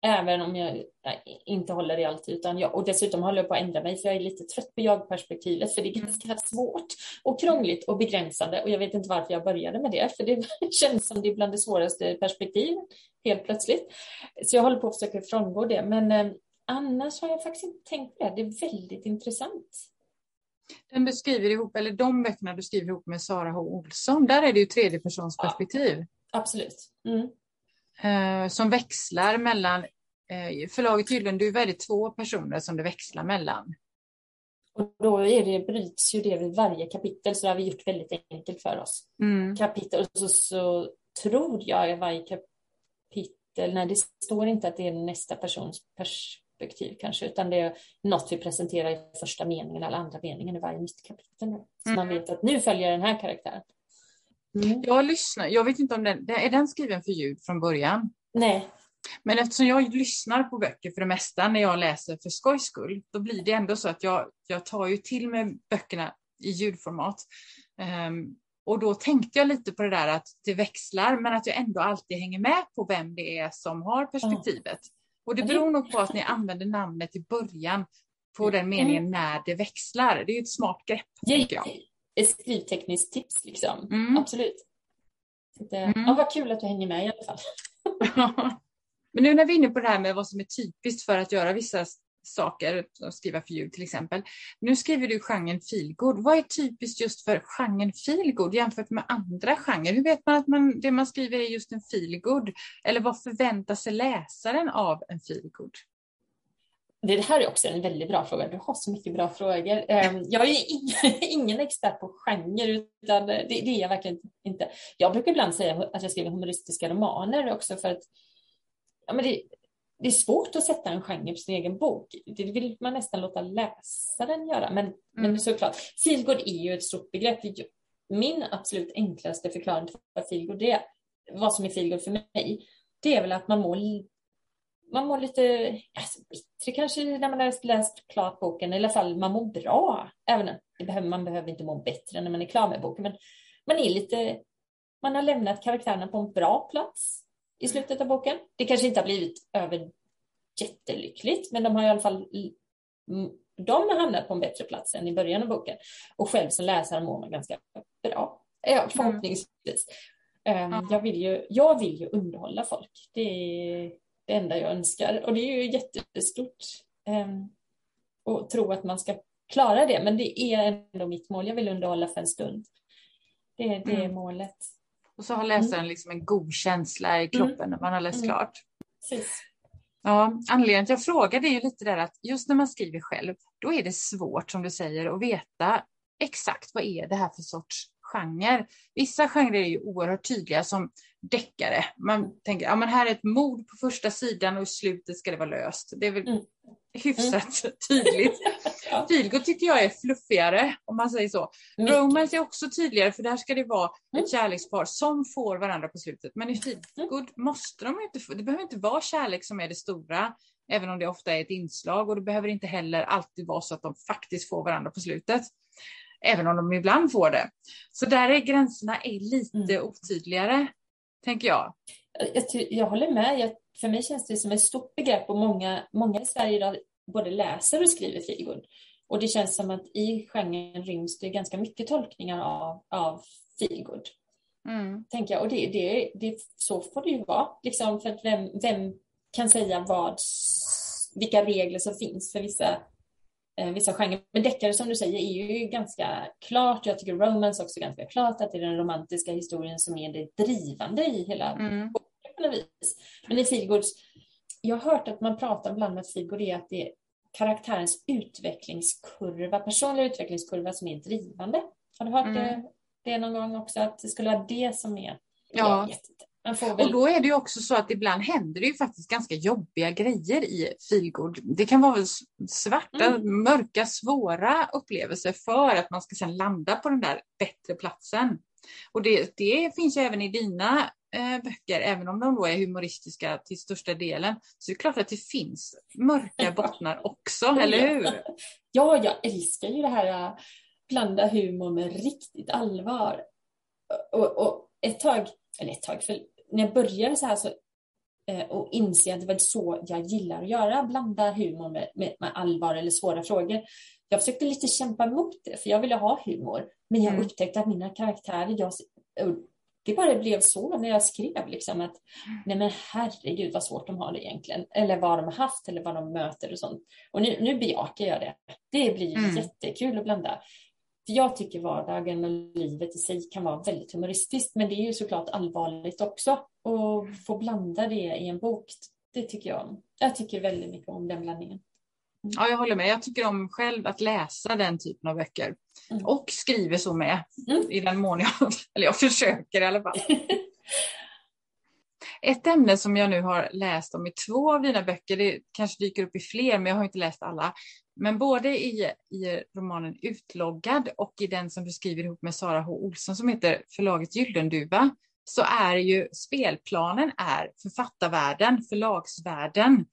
Även 0.07 0.41
om 0.41 0.57
jag 0.57 0.83
inte 1.45 1.73
håller 1.73 1.99
i 1.99 2.05
allt, 2.05 2.29
utan 2.29 2.59
jag, 2.59 2.75
och 2.75 2.85
dessutom 2.85 3.23
håller 3.23 3.39
jag 3.39 3.49
på 3.49 3.55
att 3.55 3.61
ändra 3.61 3.83
mig 3.83 3.97
för 3.97 4.09
jag 4.09 4.17
är 4.17 4.21
lite 4.21 4.45
trött 4.45 4.75
på 4.75 4.81
jag-perspektivet 4.81 5.75
för 5.75 5.83
det 5.83 5.89
är 5.89 6.01
ganska 6.01 6.37
svårt 6.37 6.87
och 7.23 7.41
krångligt 7.41 7.85
och 7.85 7.97
begränsande 7.97 8.63
och 8.63 8.71
jag 8.71 8.79
vet 8.79 8.95
inte 8.95 9.09
varför 9.09 9.33
jag 9.33 9.45
började 9.45 9.79
med 9.79 9.91
det 9.91 10.17
för 10.17 10.25
det 10.25 10.47
känns 10.73 11.07
som 11.07 11.23
det 11.23 11.29
är 11.29 11.35
bland 11.35 11.53
det 11.53 11.59
svåraste 11.59 12.15
perspektiven 12.15 12.87
helt 13.25 13.45
plötsligt. 13.45 13.93
Så 14.45 14.57
jag 14.57 14.63
håller 14.63 14.77
på 14.77 14.89
att 14.89 14.99
försöka 14.99 15.21
frångå 15.21 15.65
det 15.65 15.83
men 15.83 16.13
eh, 16.13 16.33
annars 16.67 17.21
har 17.21 17.29
jag 17.29 17.43
faktiskt 17.43 17.65
inte 17.65 17.91
tänkt 17.91 18.19
på 18.19 18.25
det. 18.25 18.33
Det 18.37 18.43
är 18.43 18.71
väldigt 18.71 19.07
intressant. 19.07 19.94
Den 20.91 21.05
du 21.05 21.13
skriver 21.13 21.51
ihop, 21.51 21.77
eller 21.77 21.93
de 21.93 22.23
böckerna 22.23 22.55
du 22.55 22.63
skriver 22.63 22.87
ihop 22.87 23.07
med 23.07 23.23
Sara 23.23 23.53
H. 23.53 23.61
Olsson, 23.61 24.27
där 24.27 24.43
är 24.43 24.53
det 24.53 24.61
ju 24.61 24.67
tredjepersonsperspektiv. 24.67 25.99
Ja, 25.99 26.39
absolut. 26.39 26.91
Mm. 27.09 27.29
Eh, 28.03 28.49
som 28.49 28.71
växlar 28.71 29.39
mellan, 29.39 29.85
eh, 30.31 30.69
förlaget 30.71 31.09
tydligen, 31.09 31.39
du 31.39 31.49
är 31.49 31.53
väldigt 31.53 31.87
två 31.87 32.11
personer 32.11 32.61
som 32.61 32.77
det 32.77 32.83
växlar 32.83 33.25
mellan. 33.25 33.75
Och 34.75 34.95
då 34.99 35.19
är 35.19 35.45
det, 35.45 35.67
bryts 35.67 36.15
ju 36.15 36.21
det 36.21 36.39
vid 36.39 36.55
varje 36.55 36.87
kapitel, 36.87 37.35
så 37.35 37.47
det 37.47 37.51
har 37.51 37.57
vi 37.57 37.69
gjort 37.69 37.87
väldigt 37.87 38.25
enkelt 38.31 38.63
för 38.63 38.79
oss. 38.79 39.09
Mm. 39.23 39.57
Kapitel, 39.57 40.01
och 40.01 40.19
så, 40.19 40.29
så 40.29 40.91
tror 41.23 41.63
jag 41.67 41.91
i 41.91 41.95
varje 41.95 42.21
kapitel, 42.21 43.75
nej 43.75 43.87
det 43.87 43.97
står 44.25 44.47
inte 44.47 44.69
att 44.69 44.77
det 44.77 44.89
är 44.89 44.93
nästa 44.93 45.37
persons 45.37 45.81
pers 45.97 46.44
perspektiv 46.59 46.97
kanske, 47.01 47.27
utan 47.27 47.51
det 47.51 47.61
är 47.61 47.77
något 48.03 48.29
vi 48.33 48.37
presenterar 48.37 48.91
i 48.91 48.99
första 49.21 49.45
meningen 49.45 49.83
eller 49.83 49.97
andra 49.97 50.19
meningen 50.23 50.57
i 50.57 50.61
varje 50.61 50.81
nytt 50.81 51.03
kapitel. 51.03 51.49
Så 51.83 51.91
mm. 51.91 51.97
man 51.97 52.09
vet 52.09 52.31
att 52.31 52.43
nu 52.43 52.61
följer 52.61 52.91
den 52.91 53.03
här 53.03 53.21
karaktären. 53.21 53.63
Mm. 54.65 54.83
Jag 54.87 55.05
lyssnar, 55.05 55.47
jag 55.47 55.65
vet 55.65 55.79
inte 55.79 55.95
om 55.95 56.05
den, 56.05 56.31
är 56.31 56.51
den 56.51 56.69
skriven 56.69 57.03
för 57.03 57.13
ljud 57.13 57.39
från 57.43 57.61
början? 57.61 58.11
Nej. 58.35 58.69
Men 59.23 59.39
eftersom 59.39 59.67
jag 59.67 59.95
lyssnar 59.95 60.43
på 60.43 60.59
böcker 60.59 60.91
för 60.91 61.01
det 61.01 61.07
mesta 61.07 61.49
när 61.49 61.61
jag 61.61 61.79
läser 61.79 62.19
för 62.23 62.31
skojs 62.31 62.63
skull, 62.63 63.03
då 63.13 63.21
blir 63.21 63.45
det 63.45 63.53
ändå 63.53 63.77
så 63.77 63.89
att 63.89 64.03
jag, 64.03 64.31
jag 64.47 64.67
tar 64.67 64.87
ju 64.87 64.97
till 64.97 65.29
mig 65.29 65.59
böckerna 65.71 66.15
i 66.45 66.51
ljudformat. 66.51 67.17
Um, 68.09 68.37
och 68.67 68.79
då 68.79 68.95
tänkte 68.95 69.39
jag 69.39 69.49
lite 69.49 69.73
på 69.73 69.83
det 69.83 69.91
där 69.91 70.09
att 70.09 70.29
det 70.45 70.55
växlar, 70.55 71.21
men 71.21 71.33
att 71.33 71.47
jag 71.47 71.57
ändå 71.57 71.81
alltid 71.81 72.19
hänger 72.19 72.39
med 72.39 72.65
på 72.77 72.85
vem 72.85 73.15
det 73.15 73.39
är 73.39 73.51
som 73.53 73.83
har 73.83 74.07
perspektivet. 74.07 74.81
Och 75.27 75.35
det 75.35 75.43
beror 75.43 75.71
nog 75.71 75.93
på 75.93 75.99
att 75.99 76.15
ni 76.15 76.23
använder 76.23 76.67
namnet 76.67 77.17
i 77.17 77.21
början 77.21 77.87
på 78.37 78.51
den 78.51 78.69
meningen 78.69 79.07
mm. 79.07 79.11
när 79.11 79.43
det 79.47 79.55
växlar. 79.55 80.25
Det 80.25 80.33
är 80.33 80.35
ju 80.35 80.41
ett 80.41 80.49
smart 80.49 80.83
grepp. 80.87 81.07
Ja, 81.21 81.65
ett 82.21 82.29
skrivtekniskt 82.29 83.13
tips 83.13 83.45
liksom. 83.45 83.89
Mm. 83.91 84.17
Absolut. 84.17 84.67
Det, 85.71 85.77
mm. 85.77 86.05
ja, 86.07 86.15
vad 86.15 86.33
kul 86.33 86.53
att 86.53 86.61
du 86.61 86.67
hänger 86.67 86.87
med 86.87 87.05
i 87.05 87.13
alla 87.13 87.25
fall. 87.25 87.39
Men 89.13 89.23
nu 89.23 89.35
när 89.35 89.45
vi 89.45 89.53
är 89.53 89.57
inne 89.57 89.69
på 89.69 89.81
det 89.81 89.89
här 89.89 90.01
med 90.01 90.15
vad 90.15 90.29
som 90.29 90.41
är 90.41 90.45
typiskt 90.45 91.07
för 91.07 91.19
att 91.19 91.33
göra 91.33 91.53
vissa 91.53 91.85
saker, 92.27 92.85
att 93.03 93.15
skriva 93.15 93.43
för 93.43 93.55
ljud 93.55 93.73
till 93.73 93.83
exempel. 93.83 94.23
Nu 94.61 94.77
skriver 94.77 95.09
du 95.09 95.21
genren 95.21 95.61
feelgood. 95.61 96.25
Vad 96.25 96.39
är 96.39 96.43
typiskt 96.43 97.01
just 97.01 97.25
för 97.25 97.43
genren 97.45 97.93
feelgood 97.93 98.55
jämfört 98.55 98.91
med 98.91 99.05
andra 99.09 99.57
genrer? 99.57 99.93
Hur 99.93 100.05
vet 100.05 100.27
man 100.27 100.35
att 100.35 100.47
man, 100.47 100.81
det 100.81 100.91
man 100.91 101.07
skriver 101.07 101.39
är 101.39 101.49
just 101.49 101.73
en 101.73 101.81
feelgood? 101.81 102.53
Eller 102.85 103.01
vad 103.01 103.23
förväntar 103.23 103.75
sig 103.75 103.93
läsaren 103.93 104.69
av 104.69 105.03
en 105.09 105.21
feelgood? 105.21 105.73
Det 107.07 107.21
här 107.21 107.41
är 107.41 107.49
också 107.49 107.69
en 107.69 107.83
väldigt 107.83 108.09
bra 108.09 108.25
fråga. 108.25 108.49
Du 108.49 108.59
har 108.63 108.75
så 108.75 108.91
mycket 108.91 109.15
bra 109.15 109.29
frågor. 109.29 109.85
Ehm, 109.89 110.23
jag 110.29 110.49
är 110.49 110.57
ingen 111.33 111.61
expert 111.61 112.01
på 112.01 112.13
genre, 112.17 112.85
utan 113.03 113.27
det 113.27 113.69
är 113.69 113.81
jag 113.81 113.89
verkligen 113.89 114.19
inte. 114.45 114.69
Jag 114.97 115.13
brukar 115.13 115.31
ibland 115.31 115.55
säga 115.55 115.89
att 115.93 116.03
jag 116.03 116.11
skriver 116.11 116.31
humoristiska 116.31 116.89
romaner 116.89 117.53
också 117.53 117.77
för 117.77 117.89
att 117.89 118.03
ja, 119.07 119.15
men 119.15 119.25
det, 119.25 119.43
det 120.05 120.09
är 120.09 120.13
svårt 120.13 120.57
att 120.57 120.65
sätta 120.65 120.91
en 120.91 121.03
genre 121.03 121.33
på 121.33 121.37
sin 121.37 121.55
egen 121.55 121.79
bok. 121.79 122.15
Det 122.27 122.45
vill 122.45 122.77
man 122.81 122.93
nästan 122.93 123.21
låta 123.21 123.41
läsaren 123.41 124.49
göra. 124.49 124.71
Men, 124.71 124.85
mm. 124.85 124.95
men 125.17 125.41
såklart, 125.41 125.77
feelgood 126.05 126.41
är 126.41 126.65
ju 126.65 126.75
ett 126.75 126.83
stort 126.83 127.11
begrepp. 127.11 127.39
Min 128.09 128.45
absolut 128.51 128.93
enklaste 128.95 129.51
förklaring 129.51 129.87
till 129.87 129.97
vad 130.13 130.29
feelgood 130.29 130.63
är, 130.63 130.81
vad 131.33 131.55
som 131.55 131.65
är 131.65 131.69
feelgood 131.69 132.03
för 132.03 132.11
mig, 132.11 132.67
det 133.03 133.17
är 133.17 133.21
väl 133.21 133.33
att 133.33 133.49
man 133.49 133.61
mår, 133.61 133.79
man 134.93 135.07
mår 135.07 135.19
lite 135.19 135.69
alltså, 135.99 136.19
bättre 136.31 136.73
kanske 136.73 137.05
när 137.05 137.31
man 137.31 137.41
har 137.41 137.67
läst 137.67 138.05
klart 138.09 138.41
boken. 138.41 138.73
I 138.73 138.77
alla 138.77 138.89
fall 138.89 139.17
man 139.17 139.33
mår 139.33 139.45
bra. 139.45 140.11
Även 140.31 140.47
det 140.79 140.85
behöver, 140.85 141.09
man 141.09 141.25
behöver 141.25 141.49
inte 141.49 141.65
må 141.65 141.83
bättre 141.83 142.21
när 142.21 142.31
man 142.31 142.43
är 142.43 142.47
klar 142.47 142.69
med 142.69 142.81
boken. 142.81 143.03
Men 143.03 143.17
man 143.67 143.79
är 143.79 143.91
lite, 143.91 144.41
man 145.03 145.15
har 145.15 145.23
lämnat 145.23 145.63
karaktärerna 145.63 146.07
på 146.07 146.19
en 146.19 146.33
bra 146.33 146.69
plats 146.71 147.24
i 147.59 147.69
slutet 147.69 148.01
av 148.01 148.07
boken. 148.07 148.39
Det 148.57 148.65
kanske 148.65 148.87
inte 148.87 149.01
har 149.01 149.05
blivit 149.05 149.49
över 149.53 149.91
jättelyckligt, 150.61 151.53
men 151.53 151.63
de 151.63 151.77
har 151.77 151.83
i 151.83 151.89
alla 151.89 152.01
fall 152.01 152.29
de 153.57 153.73
har 153.73 154.01
hamnat 154.01 154.29
på 154.29 154.35
en 154.35 154.41
bättre 154.41 154.65
plats 154.65 154.95
än 154.95 155.09
i 155.09 155.13
början 155.13 155.43
av 155.43 155.49
boken. 155.49 155.77
Och 156.17 156.31
själv 156.31 156.49
som 156.49 156.65
läsare 156.65 157.05
mår 157.05 157.21
man 157.21 157.31
ganska 157.31 157.59
bra, 158.03 158.43
ja, 158.61 158.79
mm. 158.79 158.91
förhoppningsvis. 158.91 159.87
Mm. 160.45 160.87
Jag, 160.91 161.03
vill 161.03 161.23
ju, 161.23 161.47
jag 161.51 161.79
vill 161.79 162.01
ju 162.01 162.09
underhålla 162.09 162.65
folk. 162.65 163.11
Det 163.13 163.21
är 163.21 163.93
det 164.25 164.33
enda 164.33 164.59
jag 164.59 164.71
önskar. 164.71 165.23
Och 165.27 165.35
det 165.35 165.41
är 165.41 165.63
ju 165.63 165.71
jättestort 165.71 166.57
att 168.25 168.51
tro 168.51 168.73
att 168.73 168.85
man 168.85 168.99
ska 168.99 169.17
klara 169.53 169.87
det. 169.87 170.03
Men 170.05 170.17
det 170.17 170.41
är 170.41 170.87
ändå 170.93 171.07
mitt 171.07 171.31
mål. 171.31 171.49
Jag 171.49 171.55
vill 171.55 171.69
underhålla 171.69 172.09
för 172.09 172.21
en 172.21 172.27
stund. 172.27 172.67
Det, 173.57 173.65
det 173.65 173.93
är 173.93 174.05
mm. 174.05 174.15
målet. 174.15 174.57
Och 175.17 175.25
så 175.25 175.35
har 175.35 175.45
läsaren 175.45 175.79
mm. 175.79 175.89
liksom 175.89 176.11
en 176.11 176.25
god 176.25 176.53
känsla 176.53 177.23
i 177.23 177.29
kroppen 177.29 177.61
mm. 177.61 177.71
när 177.71 177.79
man 177.79 177.93
har 177.93 178.01
läst 178.01 178.25
mm. 178.25 178.29
klart. 178.29 178.53
Precis. 179.11 179.43
Ja, 180.03 180.41
anledningen 180.51 180.87
till 180.87 180.95
att 180.95 180.99
jag 180.99 181.05
frågade 181.05 181.49
är 181.49 181.51
ju 181.51 181.61
lite 181.61 181.85
där 181.85 181.97
att 181.97 182.19
just 182.23 182.49
när 182.49 182.57
man 182.57 182.69
skriver 182.69 183.01
själv, 183.01 183.35
då 183.59 183.73
är 183.73 183.83
det 183.83 183.95
svårt 183.95 184.51
som 184.51 184.63
du 184.63 184.71
säger 184.71 185.15
att 185.15 185.23
veta 185.23 185.83
exakt 186.21 186.71
vad 186.75 186.85
är 186.85 187.09
det 187.09 187.17
här 187.17 187.31
för 187.37 187.43
sorts 187.43 187.87
genre. 188.13 188.67
Vissa 188.95 189.29
genrer 189.29 189.61
är 189.61 189.69
ju 189.69 189.81
oerhört 189.81 190.29
tydliga 190.29 190.65
som 190.65 190.91
deckare. 191.31 191.85
Man 191.97 192.41
tänker, 192.45 192.67
ja 192.67 192.77
men 192.77 192.89
här 192.89 193.07
är 193.07 193.11
ett 193.11 193.25
mord 193.25 193.69
på 193.69 193.77
första 193.81 194.11
sidan 194.11 194.57
och 194.57 194.63
i 194.63 194.67
slutet 194.67 195.19
ska 195.19 195.31
det 195.31 195.37
vara 195.37 195.51
löst. 195.51 195.93
Det 195.97 196.07
är 196.07 196.13
väl 196.13 196.29
mm. 196.29 196.43
hyfsat 196.93 197.65
mm. 197.65 197.77
tydligt. 197.89 198.39
ja. 198.95 199.07
Feelgood 199.09 199.45
tycker 199.45 199.67
jag 199.67 199.85
är 199.85 199.89
fluffigare, 199.89 200.77
om 200.85 200.97
man 200.97 201.11
säger 201.11 201.29
så. 201.29 201.51
Mycket. 201.77 201.97
Romance 201.97 202.37
är 202.37 202.41
också 202.41 202.71
tydligare, 202.71 203.13
för 203.13 203.23
där 203.23 203.37
ska 203.37 203.55
det 203.55 203.65
vara 203.65 203.91
mm. 204.13 204.25
ett 204.25 204.31
kärlekspar 204.31 204.85
som 204.85 205.25
får 205.35 205.59
varandra 205.59 205.89
på 205.89 205.99
slutet. 205.99 206.33
Men 206.35 206.51
i 206.51 206.57
feelgood 206.57 207.21
mm. 207.21 207.33
måste 207.37 207.85
de 207.85 208.01
inte 208.01 208.21
få, 208.21 208.35
det 208.35 208.43
behöver 208.43 208.63
inte 208.63 208.79
vara 208.79 209.01
kärlek 209.01 209.45
som 209.45 209.61
är 209.61 209.69
det 209.69 209.75
stora, 209.75 210.35
även 210.73 210.89
om 210.89 210.99
det 210.99 211.07
ofta 211.07 211.33
är 211.33 211.41
ett 211.41 211.51
inslag 211.51 212.09
och 212.09 212.15
det 212.15 212.23
behöver 212.23 212.49
inte 212.49 212.67
heller 212.67 213.03
alltid 213.03 213.47
vara 213.47 213.61
så 213.61 213.75
att 213.75 213.83
de 213.83 213.95
faktiskt 213.95 214.49
får 214.49 214.65
varandra 214.65 214.91
på 214.91 215.01
slutet 215.01 215.43
även 216.25 216.47
om 216.47 216.57
de 216.57 216.73
ibland 216.73 217.13
får 217.13 217.31
det. 217.31 217.51
Så 217.93 218.07
där 218.07 218.31
är 218.31 218.39
gränserna 218.39 218.97
är 218.97 219.21
lite 219.21 219.75
mm. 219.75 219.87
otydligare, 219.87 220.67
tänker 221.25 221.49
jag. 221.49 221.75
Jag, 222.35 222.45
jag 222.71 222.87
håller 222.87 223.13
med. 223.13 223.41
Jag, 223.41 223.51
för 223.81 223.89
mig 223.89 224.03
känns 224.03 224.27
det 224.27 224.37
som 224.37 224.53
ett 224.53 224.61
stort 224.61 224.95
begrepp 224.95 225.31
och 225.31 225.37
många, 225.37 225.83
många 225.93 226.21
i 226.21 226.27
Sverige 226.27 226.57
idag 226.57 226.77
både 227.13 227.31
läser 227.31 227.83
och 227.83 227.91
skriver 227.91 228.21
feelgood. 228.21 228.65
Och 229.07 229.21
det 229.21 229.29
känns 229.29 229.57
som 229.57 229.71
att 229.71 229.87
i 229.95 230.27
genren 230.33 230.85
ryms 230.85 231.19
det 231.19 231.29
ganska 231.29 231.59
mycket 231.59 231.87
tolkningar 231.87 232.41
av, 232.41 232.83
av 232.89 233.23
feelgood. 233.59 234.09
Mm. 234.69 235.05
Tänker 235.05 235.35
jag. 235.35 235.43
Och 235.43 235.49
det, 235.49 235.67
det, 235.67 236.11
det, 236.15 236.37
så 236.57 236.83
får 236.83 237.03
det 237.03 237.11
ju 237.11 237.25
vara. 237.25 237.49
Liksom 237.63 238.01
för 238.01 238.11
att 238.11 238.25
vem, 238.25 238.51
vem 238.63 238.95
kan 239.31 239.51
säga 239.51 239.85
vad, 239.89 240.19
vilka 241.15 241.45
regler 241.45 241.79
som 241.79 241.95
finns 241.95 242.33
för 242.33 242.43
vissa 242.43 242.83
eh, 243.57 243.71
vissa 243.73 243.93
genrer. 243.93 244.21
Men 244.33 244.43
deckare 244.43 244.73
som 244.73 244.89
du 244.89 244.97
säger 244.97 245.19
är 245.19 245.59
ju 245.59 245.67
ganska 245.67 246.27
klart. 246.39 246.87
Jag 246.87 246.99
tycker 246.99 247.15
romance 247.15 247.63
också 247.63 247.81
är 247.81 247.85
ganska 247.85 248.07
klart 248.07 248.41
att 248.41 248.53
det 248.53 248.59
är 248.59 248.63
den 248.63 248.77
romantiska 248.77 249.33
historien 249.33 249.79
som 249.79 249.99
är 249.99 250.13
det 250.13 250.45
drivande 250.45 251.05
i 251.05 251.25
hela 251.25 251.53
mm. 251.53 251.93
boken 251.93 252.51
vis. 252.51 252.97
Men 253.29 253.39
i 253.39 253.45
feelgoods, 253.45 253.93
jag 254.65 254.77
har 254.77 254.93
hört 254.93 255.09
att 255.09 255.21
man 255.21 255.37
pratar 255.37 255.73
ibland 255.73 255.95
med 255.95 256.07
feelgood 256.07 256.41
är 256.41 256.57
att 256.57 256.69
det 256.69 256.83
är 256.83 256.93
karaktärens 257.33 258.05
utvecklingskurva, 258.07 259.61
personliga 259.61 260.07
utvecklingskurva 260.07 260.73
som 260.73 260.89
är 260.89 260.97
drivande. 260.97 261.63
Har 261.99 262.07
du 262.07 262.13
hört 262.13 262.27
mm. 262.27 262.35
det, 262.35 262.63
det 263.05 263.19
någon 263.19 263.35
gång 263.35 263.57
också? 263.57 263.81
Att 263.81 263.99
det 263.99 264.09
skulle 264.09 264.31
vara 264.31 264.45
det 264.49 264.77
som 264.77 264.99
är... 264.99 265.19
Ja, 265.53 265.89
Väl... 266.45 266.87
Och 266.87 266.93
då 266.93 267.09
är 267.09 267.21
det 267.21 267.27
ju 267.27 267.35
också 267.35 267.61
så 267.61 267.75
att 267.75 267.91
ibland 267.91 268.23
händer 268.23 268.61
det 268.61 268.67
ju 268.67 268.75
faktiskt 268.75 269.11
ganska 269.11 269.35
jobbiga 269.35 269.91
grejer 269.91 270.45
i 270.45 270.75
feelgood. 270.91 271.39
Det 271.43 271.67
kan 271.67 271.81
vara 271.81 272.05
svarta, 272.49 273.05
mm. 273.05 273.43
mörka, 273.43 273.87
svåra 273.87 274.69
upplevelser 274.73 275.33
för 275.33 275.77
att 275.77 275.91
man 275.91 276.03
ska 276.03 276.15
sedan 276.15 276.37
landa 276.37 276.77
på 276.77 276.89
den 276.89 277.01
där 277.01 277.21
bättre 277.39 277.75
platsen. 277.75 278.39
Och 278.93 279.03
det, 279.03 279.37
det 279.37 279.75
finns 279.77 279.97
ju 279.97 280.01
även 280.01 280.23
i 280.23 280.29
dina 280.29 280.91
böcker, 281.45 281.81
även 281.81 282.09
om 282.09 282.21
de 282.21 282.35
då 282.35 282.47
är 282.47 282.57
humoristiska 282.57 283.39
till 283.39 283.61
största 283.61 283.95
delen, 283.95 284.35
så 284.59 284.71
är 284.71 284.75
det 284.75 284.79
klart 284.79 284.99
att 284.99 285.09
det 285.09 285.17
finns 285.17 285.79
mörka 285.99 286.53
bottnar 286.57 287.07
också, 287.07 287.47
eller 287.47 287.89
hur? 287.89 288.23
Ja, 288.73 289.05
jag 289.05 289.15
älskar 289.23 289.69
ju 289.69 289.83
det 289.83 289.89
här 289.89 290.07
att 290.07 290.39
äh, 290.39 290.45
blanda 290.89 291.29
humor 291.29 291.71
med 291.71 291.93
riktigt 291.93 292.51
allvar. 292.51 293.23
Och, 294.13 294.39
och 294.39 294.69
ett 294.87 295.01
tag, 295.01 295.27
eller 295.61 295.73
ett 295.73 295.83
tag, 295.83 296.03
för 296.03 296.19
när 296.53 296.65
jag 296.65 296.75
började 296.75 297.17
så 297.17 297.27
här 297.27 297.37
så 297.37 297.49
eh, 298.31 298.47
och 298.51 298.69
inse 298.73 299.15
att 299.15 299.21
det 299.21 299.27
var 299.27 299.37
så 299.39 299.85
jag 299.87 300.01
gillar 300.01 300.43
att 300.43 300.49
göra, 300.49 300.83
blanda 300.83 301.31
humor 301.31 301.69
med, 301.69 301.91
med, 301.95 302.17
med, 302.21 302.33
allvar 302.35 302.75
eller 302.75 302.91
svåra 302.91 303.23
frågor. 303.23 303.63
Jag 304.09 304.21
försökte 304.21 304.45
lite 304.45 304.67
kämpa 304.67 305.05
emot 305.05 305.35
det, 305.45 305.63
för 305.63 305.71
jag 305.71 305.81
ville 305.81 305.95
ha 305.95 306.23
humor. 306.25 306.67
Men 306.91 307.03
jag 307.03 307.15
mm. 307.15 307.27
upptäckte 307.27 307.61
att 307.61 307.69
mina 307.69 307.89
karaktärer, 307.89 308.55
jag, 308.59 308.73
det 309.85 309.95
bara 309.95 310.19
blev 310.19 310.41
så 310.41 310.79
när 310.79 310.89
jag 310.89 311.03
skrev 311.03 311.49
liksom 311.49 311.81
att 311.81 311.97
nej 312.47 312.57
men 312.57 312.71
herregud 312.93 313.53
vad 313.53 313.65
svårt 313.65 313.87
de 313.87 313.99
har 313.99 314.13
det 314.13 314.25
egentligen. 314.25 314.67
Eller 314.71 315.01
vad 315.01 315.19
de 315.19 315.25
har 315.25 315.33
haft 315.33 315.69
eller 315.69 315.83
vad 315.83 315.95
de 315.95 316.13
möter 316.13 316.53
och 316.53 316.59
sånt. 316.59 316.83
Och 317.11 317.23
nu, 317.23 317.37
nu 317.41 317.59
bejakar 317.59 318.05
jag 318.05 318.21
det. 318.21 318.35
Det 318.73 318.95
blir 318.95 319.17
mm. 319.17 319.37
jättekul 319.37 319.99
att 319.99 320.05
blanda. 320.05 320.41
För 321.07 321.13
jag 321.13 321.37
tycker 321.37 321.61
vardagen 321.61 322.25
och 322.25 322.57
livet 322.57 322.97
i 322.97 322.99
sig 322.99 323.29
kan 323.31 323.45
vara 323.45 323.63
väldigt 323.63 323.93
humoristiskt, 323.93 324.55
men 324.55 324.69
det 324.69 324.75
är 324.75 324.87
ju 324.87 324.93
såklart 324.93 325.29
allvarligt 325.29 326.01
också. 326.01 326.39
Och 326.63 327.07
få 327.27 327.39
blanda 327.39 327.89
det 327.89 328.17
i 328.17 328.29
en 328.29 328.39
bok, 328.39 328.65
det 329.15 329.23
tycker 329.23 329.51
jag 329.51 329.69
om. 329.69 329.83
Jag 330.01 330.17
tycker 330.17 330.41
väldigt 330.41 330.71
mycket 330.71 330.89
om 330.89 331.09
den 331.09 331.23
blandningen. 331.23 331.61
Ja, 332.33 332.49
jag 332.49 332.57
håller 332.57 332.77
med. 332.77 332.89
Jag 332.89 333.03
tycker 333.03 333.27
om 333.27 333.49
själv 333.49 333.87
att 333.87 334.01
läsa 334.01 334.57
den 334.57 334.79
typen 334.79 335.11
av 335.11 335.17
böcker. 335.17 335.55
Mm. 335.91 336.07
Och 336.07 336.25
skriver 336.31 336.77
så 336.77 336.95
med, 336.95 337.25
mm. 337.49 337.71
i 337.71 337.81
den 337.81 337.99
mån 337.99 338.21
jag, 338.21 338.31
eller 338.75 338.87
jag 338.87 338.97
försöker 338.97 339.61
i 339.61 339.65
alla 339.65 339.83
fall. 339.83 339.99
Ett 342.23 342.47
ämne 342.47 342.77
som 342.77 342.97
jag 342.97 343.11
nu 343.11 343.23
har 343.23 343.49
läst 343.53 343.95
om 343.95 344.07
i 344.07 344.11
två 344.27 344.55
av 344.55 344.63
dina 344.63 344.83
böcker, 344.83 345.17
det 345.17 345.41
kanske 345.53 345.85
dyker 345.85 346.03
upp 346.03 346.17
i 346.17 346.21
fler, 346.21 346.59
men 346.59 346.67
jag 346.67 346.77
har 346.77 346.85
inte 346.85 346.99
läst 346.99 347.23
alla. 347.23 347.55
Men 347.97 348.19
både 348.19 348.49
i, 348.49 348.81
i 349.11 349.43
romanen 349.57 349.97
Utloggad 350.03 350.89
och 350.97 351.15
i 351.21 351.27
den 351.27 351.51
som 351.51 351.65
du 351.65 351.71
skriver 351.71 352.05
ihop 352.05 352.23
med 352.23 352.35
Sara 352.35 352.61
H. 352.61 352.73
Olsson 352.73 353.17
som 353.17 353.29
heter 353.29 353.63
Förlaget 353.77 354.17
Gyllenduva, 354.17 354.91
så 355.25 355.43
är 355.43 355.77
ju 355.77 356.09
spelplanen 356.13 357.13
är 357.17 357.51
författarvärlden, 357.63 358.63
förlagsvärlden. 358.63 359.85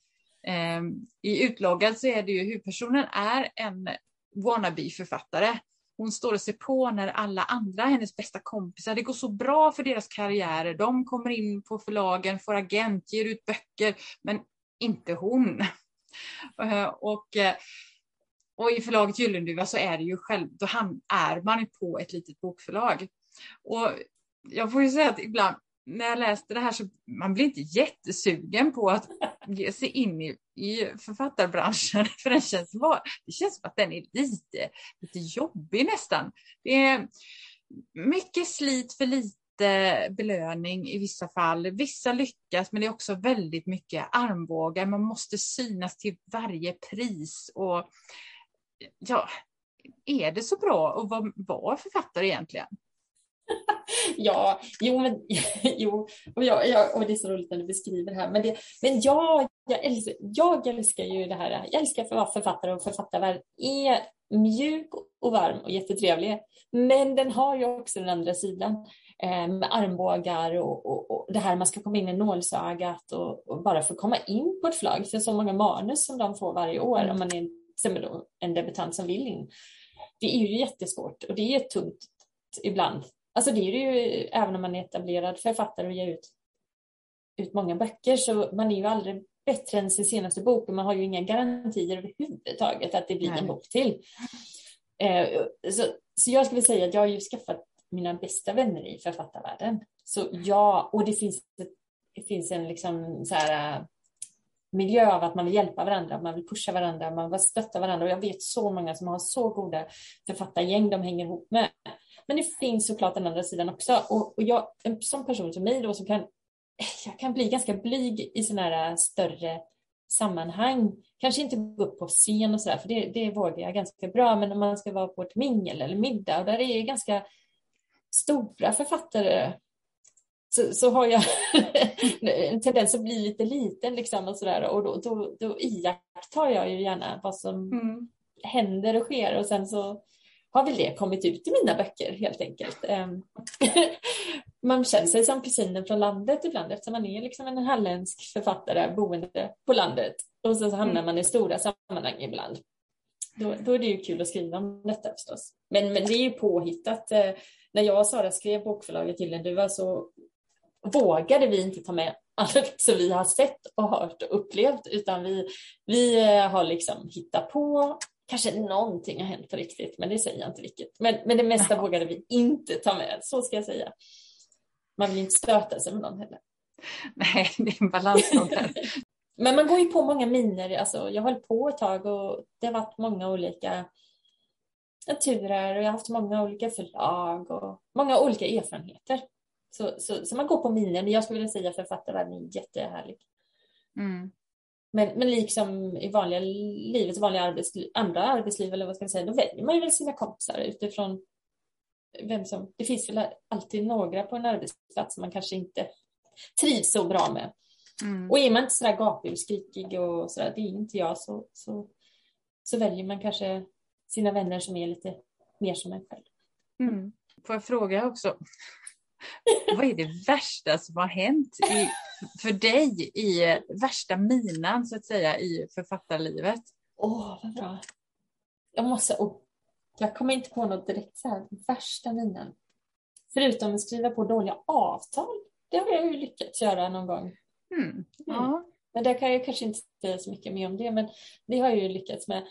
Eh, 0.48 0.82
I 1.22 1.44
Utloggad 1.44 1.98
så 1.98 2.08
är 2.08 2.24
det 2.24 2.32
ju 2.32 2.44
huvudpersonen 2.44 3.06
är 3.12 3.50
en 3.56 3.90
wannabe-författare. 4.36 5.60
Hon 5.98 6.12
står 6.12 6.34
och 6.34 6.42
ser 6.42 6.54
på 6.54 6.92
när 6.92 7.08
alla 7.08 7.44
andra, 7.44 7.84
hennes 7.84 8.16
bästa 8.16 8.40
kompisar, 8.44 8.96
det 8.96 9.02
går 9.02 9.14
så 9.14 9.30
bra 9.30 9.72
för 9.72 9.84
deras 9.84 10.08
karriärer. 10.08 10.74
De 10.74 11.06
kommer 11.06 11.30
in 11.30 11.62
på 11.62 11.80
förlagen, 11.80 12.40
får 12.40 12.56
agent, 12.56 13.14
ger 13.14 13.26
ut 13.26 13.46
böcker, 13.46 13.96
men 14.22 14.40
inte 14.80 15.14
hon. 15.14 15.62
Eh, 16.62 16.86
och, 16.86 17.38
eh, 17.38 17.56
och 18.56 18.72
i 18.72 18.82
förlaget 18.82 19.20
Gyllenduva 19.20 19.66
så 19.66 19.78
är 19.78 19.98
det 19.98 20.04
ju 20.04 20.18
själv, 20.18 20.48
då 20.52 20.68
är 21.14 21.42
man 21.42 21.68
på 21.80 22.00
ett 22.00 22.14
litet 22.14 22.42
bokförlag. 22.42 23.08
Och 23.64 23.90
jag 24.50 24.72
får 24.72 24.84
ju 24.84 24.90
säga 24.90 25.10
att 25.10 25.20
ibland 25.20 25.56
när 25.86 26.06
jag 26.06 26.20
läste 26.20 26.54
det 26.54 26.60
här 26.60 26.72
så 26.72 26.84
man 27.20 27.34
blir 27.34 27.46
inte 27.46 27.62
jättesugen 27.62 28.74
på 28.74 28.90
att 28.90 29.10
ge 29.48 29.72
sig 29.72 29.90
in 29.90 30.22
i, 30.22 30.38
i 30.56 30.98
författarbranschen. 31.00 32.06
För 32.24 32.30
den 32.30 32.42
känns, 32.42 32.72
det 33.26 33.32
känns 33.32 33.56
som 33.56 33.70
att 33.70 33.76
den 33.76 33.92
är 33.92 34.04
lite, 34.14 34.70
lite 35.02 35.20
jobbig 35.20 35.86
nästan. 35.86 36.32
Det 36.64 36.76
är 36.76 37.08
mycket 37.94 38.48
slit 38.48 38.94
för 38.94 39.06
lite 39.06 40.08
belöning 40.12 40.88
i 40.88 40.98
vissa 40.98 41.30
fall. 41.30 41.72
Vissa 41.72 42.14
lyckas, 42.14 42.72
men 42.72 42.82
det 42.82 42.88
är 42.88 42.92
också 42.92 43.16
väldigt 43.16 43.68
mycket 43.68 44.08
armbågar. 44.12 44.86
Man 44.86 45.04
måste 45.04 45.38
synas 45.38 45.98
till 45.98 46.18
varje 46.32 46.74
pris. 46.74 47.52
Och 47.56 47.90
ja, 49.00 49.30
är 50.06 50.32
det 50.32 50.44
så 50.44 50.58
bra 50.58 51.02
att 51.02 51.10
vara, 51.10 51.32
vara 51.36 51.78
författare 51.78 52.28
egentligen? 52.28 52.68
ja, 54.18 54.60
jo, 54.82 55.00
men, 55.00 55.22
jo 55.78 56.08
och, 56.36 56.44
jag, 56.44 56.70
jag, 56.70 56.96
och 56.96 57.06
det 57.06 57.14
är 57.14 57.16
så 57.16 57.30
roligt 57.30 57.52
när 57.52 57.58
du 57.58 57.64
beskriver 57.64 58.12
det 58.12 58.18
här. 58.22 58.32
Men, 58.32 58.42
det, 58.42 58.58
men 58.82 59.02
ja, 59.02 59.48
jag, 59.70 59.86
älskar, 59.86 60.14
jag 60.20 60.68
älskar 60.68 61.04
ju 61.04 61.26
det 61.26 61.36
här. 61.36 61.68
Jag 61.72 61.82
älskar 61.82 62.04
att 62.04 62.12
vara 62.12 62.32
författare 62.32 62.74
och 62.74 62.84
författarvärlden 62.84 63.42
är 63.58 64.00
mjuk 64.38 64.90
och 65.22 65.32
varm 65.32 65.60
och 65.60 65.72
jättetrevlig. 65.72 66.40
Men 66.72 67.16
den 67.16 67.32
har 67.32 67.56
ju 67.56 67.66
också 67.66 68.00
den 68.00 68.10
andra 68.10 68.34
sidan 68.34 68.72
eh, 69.24 69.48
med 69.48 69.68
armbågar 69.72 70.56
och, 70.56 70.86
och, 70.86 71.12
och, 71.12 71.34
det 71.34 71.40
här 71.40 71.56
man 71.56 71.68
ska 71.68 71.82
komma 71.82 71.98
in 71.98 72.10
i 72.10 72.14
nålsögat 72.14 73.12
och, 73.12 73.50
och, 73.50 73.64
bara 73.64 73.82
få 73.82 73.96
komma 73.96 74.18
in 74.28 74.60
på 74.62 74.68
ett 74.68 74.76
flagg. 74.76 75.08
För 75.08 75.20
så 75.20 75.34
många 75.34 75.54
manus 75.54 76.06
som 76.06 76.18
de 76.18 76.36
får 76.36 76.54
varje 76.54 76.80
år 76.80 77.10
om 77.10 77.20
man 77.20 77.36
är 77.36 77.38
en, 77.38 77.50
en 78.40 78.54
debutant 78.54 78.96
som 78.96 79.08
vill 79.08 79.28
in. 79.28 79.50
Det 80.20 80.36
är 80.36 80.40
ju 80.40 80.58
jättesvårt 80.58 81.24
och 81.24 81.36
det 81.36 81.56
är 81.56 81.60
tungt 81.60 82.08
ibland 82.64 83.04
Alltså 83.34 83.52
det 83.52 83.62
är 83.62 83.72
det 83.72 83.78
ju 83.78 84.24
även 84.26 84.56
om 84.56 84.62
man 84.62 84.76
är 84.76 84.84
etablerad 84.84 85.40
författare 85.40 85.88
och 85.88 85.94
ger 85.94 86.08
ut, 86.08 86.30
ut 87.38 87.54
många 87.54 87.76
böcker 87.76 88.18
så 88.18 88.50
man 88.54 88.72
är 88.72 88.76
ju 88.76 88.86
aldrig 88.86 89.24
bättre 89.46 89.80
än 89.80 89.92
sin 89.92 90.06
senaste 90.06 90.42
bok 90.42 90.70
och 90.70 90.76
man 90.76 90.86
har 90.86 90.94
ju 90.94 91.04
inga 91.04 91.22
garantier 91.22 91.98
överhuvudtaget 91.98 92.96
att 92.96 93.08
det 93.08 93.16
blir 93.16 93.30
Nej. 93.30 93.40
en 93.40 93.48
bok 93.48 93.70
till. 93.70 94.02
Eh, 94.98 95.42
så, 95.72 95.84
så 96.16 96.32
jag 96.32 96.46
skulle 96.46 96.62
säga 96.62 96.88
att 96.88 96.94
jag 96.94 97.02
har 97.02 97.08
ju 97.08 97.20
skaffat 97.20 97.66
mina 97.90 98.14
bästa 98.14 98.54
vänner 98.54 98.88
i 98.88 99.00
författarvärlden. 99.00 99.80
Så 100.04 100.28
ja, 100.32 100.90
och 100.94 101.06
det 101.06 101.14
finns, 101.14 101.42
det 102.16 102.22
finns 102.22 102.52
en 102.52 102.68
liksom 102.68 103.26
så 103.26 103.36
här, 103.36 103.76
eh, 103.76 103.86
miljö 104.72 105.12
av 105.12 105.24
att 105.24 105.36
man 105.36 105.46
vill 105.46 105.54
hjälpa 105.54 105.86
varandra, 105.86 106.22
man 106.22 106.36
vill 106.36 106.48
pusha 106.48 106.72
varandra, 106.72 107.12
man 107.12 107.32
vill 107.32 107.40
stötta 107.40 107.80
varandra. 107.80 108.06
Och 108.06 108.12
jag 108.12 108.22
vet 108.22 108.42
så 108.42 108.72
många 108.72 108.96
som 108.96 109.08
har 109.08 109.20
så 109.20 109.50
goda 109.50 109.86
författargäng 110.28 110.90
de 110.90 111.02
hänger 111.02 111.26
ihop 111.26 111.48
med. 111.52 111.70
Men 112.28 112.38
det 112.38 112.44
finns 112.44 112.88
såklart 112.88 113.14
den 113.14 113.28
andra 113.28 113.44
sidan 113.44 113.70
också. 113.70 114.02
Och, 114.10 114.38
och 114.38 114.44
jag, 114.44 114.68
en 114.84 115.02
sån 115.02 115.26
person 115.26 115.54
som 115.54 115.64
mig 115.64 115.82
då 115.82 115.94
som 115.94 116.06
kan, 116.06 116.28
jag 117.06 117.20
kan 117.20 117.34
bli 117.34 117.50
ganska 117.50 117.74
blyg 117.74 118.32
i 118.34 118.44
sådana 118.44 118.62
här 118.62 118.96
större 118.96 119.62
sammanhang. 120.12 120.92
Kanske 121.18 121.42
inte 121.42 121.56
gå 121.56 121.84
upp 121.84 122.00
på 122.00 122.08
scen 122.08 122.54
och 122.54 122.62
sådär, 122.62 122.78
för 122.78 122.88
det, 122.88 123.12
det 123.14 123.32
vågar 123.32 123.60
jag 123.60 123.74
ganska 123.74 124.08
bra. 124.08 124.36
Men 124.36 124.52
om 124.52 124.60
man 124.60 124.78
ska 124.78 124.92
vara 124.92 125.08
på 125.08 125.22
ett 125.22 125.36
mingel 125.36 125.82
eller 125.82 125.96
middag 125.96 126.40
och 126.40 126.46
där 126.46 126.60
är 126.60 126.74
det 126.74 126.82
ganska 126.82 127.26
stora 128.12 128.74
författare 128.74 129.54
så, 130.50 130.74
så 130.74 130.92
har 130.92 131.06
jag 131.06 131.24
en 132.52 132.62
tendens 132.62 132.96
att 132.96 133.04
bli 133.04 133.20
lite 133.20 133.46
liten 133.46 133.96
liksom 133.96 134.28
och 134.28 134.38
sådär 134.38 134.70
och 134.70 134.84
då, 134.84 134.96
då, 134.96 135.36
då 135.40 135.60
iakttar 135.60 136.50
jag 136.50 136.70
ju 136.70 136.82
gärna 136.82 137.20
vad 137.24 137.36
som 137.36 137.72
mm. 137.72 138.10
händer 138.44 138.96
och 138.96 139.04
sker 139.04 139.40
och 139.40 139.46
sen 139.46 139.68
så 139.68 140.02
har 140.52 140.66
väl 140.66 140.76
det 140.76 140.96
kommit 140.98 141.26
ut 141.26 141.48
i 141.48 141.52
mina 141.52 141.78
böcker 141.78 142.12
helt 142.12 142.42
enkelt. 142.42 142.78
Ehm, 142.84 143.22
man 144.64 144.84
känner 144.84 145.08
sig 145.08 145.24
som 145.24 145.42
kusinen 145.42 145.86
från 145.86 146.00
landet 146.00 146.46
ibland 146.46 146.72
eftersom 146.72 146.92
man 146.92 147.06
är 147.06 147.22
liksom 147.22 147.48
en 147.48 147.58
halländsk 147.58 148.34
författare 148.34 148.96
boende 148.96 149.52
på 149.66 149.74
landet 149.74 150.16
och 150.44 150.58
så 150.58 150.70
hamnar 150.70 150.92
mm. 150.92 151.06
man 151.06 151.18
i 151.18 151.24
stora 151.24 151.60
sammanhang 151.60 152.22
ibland. 152.22 152.60
Då, 153.36 153.56
då, 153.60 153.74
är 153.74 153.80
det 153.80 153.86
ju 153.86 153.98
kul 153.98 154.22
att 154.22 154.28
skriva 154.28 154.58
om 154.58 154.82
detta 154.84 155.12
förstås. 155.12 155.54
Men, 155.70 155.94
men 155.94 156.06
det 156.06 156.14
är 156.14 156.24
ju 156.24 156.32
påhittat. 156.32 157.12
Eh, 157.12 157.30
när 157.74 157.82
jag 157.82 158.00
och 158.00 158.08
Sara 158.08 158.32
skrev 158.32 158.64
bokförlaget 158.64 159.20
Gyllenduva 159.20 159.70
så 159.70 160.10
vågade 160.94 161.48
vi 161.48 161.62
inte 161.62 161.82
ta 161.82 161.92
med 161.92 162.16
allt 162.36 162.76
som 162.78 162.96
vi 162.96 163.12
har 163.12 163.24
sett 163.24 163.60
och 163.76 163.90
hört 163.90 164.22
och 164.22 164.40
upplevt 164.40 164.88
utan 164.88 165.24
vi, 165.24 165.48
vi 165.86 166.20
eh, 166.20 166.48
har 166.48 166.64
liksom 166.64 167.10
hittat 167.16 167.50
på 167.50 167.98
Kanske 168.32 168.60
någonting 168.60 169.22
har 169.22 169.28
hänt 169.28 169.50
på 169.50 169.56
riktigt, 169.56 169.98
men 169.98 170.10
det 170.10 170.20
säger 170.20 170.40
jag 170.40 170.50
inte 170.50 170.62
vilket. 170.62 171.00
Men, 171.00 171.16
men 171.26 171.38
det 171.38 171.44
mesta 171.44 171.76
ja. 171.76 171.82
vågade 171.82 172.06
vi 172.06 172.26
inte 172.30 172.76
ta 172.76 172.94
med, 172.94 173.20
så 173.22 173.42
ska 173.42 173.56
jag 173.56 173.66
säga. 173.66 173.92
Man 174.98 175.10
vill 175.10 175.20
inte 175.20 175.36
stöta 175.36 175.80
sig 175.80 175.94
med 175.94 176.02
någon 176.02 176.20
heller. 176.20 176.40
Nej, 177.16 177.50
det 177.58 177.72
är 177.72 177.84
en 177.84 177.90
balansgång 177.90 178.50
Men 179.38 179.56
man 179.56 179.68
går 179.68 179.80
ju 179.80 179.86
på 179.86 180.02
många 180.02 180.26
miner. 180.26 180.78
Alltså, 180.78 181.10
jag 181.10 181.24
höll 181.24 181.36
på 181.36 181.70
ett 181.70 181.78
tag 181.78 182.06
och 182.06 182.46
det 182.60 182.68
har 182.68 182.74
varit 182.74 182.98
många 182.98 183.30
olika 183.30 183.86
turer 185.26 185.76
och 185.76 185.82
jag 185.82 185.88
har 185.88 185.92
haft 185.92 186.10
många 186.10 186.44
olika 186.44 186.70
förlag 186.70 187.52
och 187.52 187.82
många 187.96 188.20
olika 188.20 188.46
erfarenheter. 188.46 189.22
Så, 189.70 189.94
så, 189.98 190.26
så 190.26 190.36
man 190.36 190.48
går 190.48 190.58
på 190.58 190.70
miner. 190.70 191.04
Men 191.04 191.12
jag 191.12 191.24
skulle 191.24 191.40
vilja 191.40 191.52
säga 191.52 191.70
att 191.70 191.76
författarvärlden 191.76 192.34
är 192.34 192.56
jättehärlig. 192.56 193.18
Mm. 194.00 194.32
Men, 194.94 195.20
men 195.20 195.30
liksom 195.30 195.98
i 195.98 196.12
vanliga 196.12 196.40
livet, 196.40 197.18
vanliga 197.18 197.42
arbetsliv, 197.42 197.92
andra 197.94 198.24
arbetsliv 198.24 198.74
eller 198.74 198.86
vad 198.86 198.96
ska 198.96 199.04
jag 199.04 199.12
säga, 199.12 199.26
då 199.26 199.34
väljer 199.34 199.66
man 199.66 199.76
ju 199.76 199.82
väl 199.82 199.92
sina 199.92 200.14
kompisar 200.14 200.60
utifrån 200.60 201.26
vem 202.24 202.46
som, 202.46 202.74
det 202.78 202.84
finns 202.84 203.10
väl 203.10 203.26
alltid 203.48 203.86
några 203.86 204.24
på 204.24 204.36
en 204.36 204.46
arbetsplats 204.46 205.16
som 205.16 205.22
man 205.22 205.32
kanske 205.32 205.56
inte 205.56 205.88
trivs 206.62 206.92
så 206.92 207.04
bra 207.04 207.34
med. 207.34 207.54
Mm. 208.04 208.32
Och 208.32 208.40
är 208.40 208.52
man 208.52 208.64
inte 208.64 208.76
sådär 208.76 208.98
gapig 208.98 209.32
och 209.32 209.40
skrikig 209.40 210.02
och 210.02 210.32
sådär, 210.32 210.54
det 210.56 210.62
är 210.62 210.68
inte 210.68 210.98
jag, 210.98 211.18
så, 211.18 211.48
så, 211.54 211.88
så 212.64 212.78
väljer 212.78 213.04
man 213.04 213.20
kanske 213.20 213.66
sina 214.08 214.32
vänner 214.32 214.60
som 214.60 214.78
är 214.78 214.88
lite 214.88 215.16
mer 215.60 215.74
som 215.74 215.94
en 215.94 216.06
själv. 216.10 216.24
Mm. 216.80 217.12
Får 217.46 217.56
jag 217.56 217.64
fråga 217.64 218.08
också, 218.08 218.38
vad 219.76 219.86
är 219.86 219.94
det 219.94 220.10
värsta 220.28 220.78
som 220.78 220.98
har 220.98 221.08
hänt 221.08 221.58
i, 221.72 221.90
för 222.42 222.54
dig 222.54 223.12
i 223.14 223.60
värsta 223.82 224.18
minan 224.18 224.86
så 224.86 224.96
att 224.96 225.06
säga 225.06 225.40
i 225.40 225.68
författarlivet? 225.76 226.62
Åh, 226.98 227.12
oh, 227.12 227.40
vad 227.44 227.54
bra. 227.54 227.78
Jag 228.72 228.86
måste, 228.86 229.16
oh, 229.16 229.38
jag 230.00 230.16
kommer 230.16 230.34
inte 230.34 230.50
på 230.50 230.66
något 230.66 230.88
direkt 230.88 231.18
så 231.18 231.30
här, 231.30 231.48
värsta 231.68 232.14
minan. 232.14 232.54
Förutom 233.34 233.76
att 233.76 233.82
skriva 233.82 234.10
på 234.10 234.24
dåliga 234.24 234.58
avtal. 234.68 235.38
Det 235.70 235.78
har 235.78 235.92
jag 235.92 236.06
ju 236.06 236.14
lyckats 236.14 236.62
göra 236.62 236.90
någon 236.90 237.08
gång. 237.08 237.38
Mm. 237.76 237.90
Mm. 237.90 238.06
Ja. 238.26 238.66
Men 238.94 239.04
där 239.04 239.20
kan 239.20 239.32
jag 239.32 239.46
kanske 239.46 239.66
inte 239.66 239.80
säga 240.02 240.18
så 240.18 240.30
mycket 240.30 240.54
mer 240.54 240.68
om 240.68 240.78
det, 240.78 240.92
men 240.92 241.10
det 241.46 241.60
har 241.60 241.70
jag 241.70 241.78
ju 241.78 241.90
lyckats 241.90 242.28
med. 242.28 242.48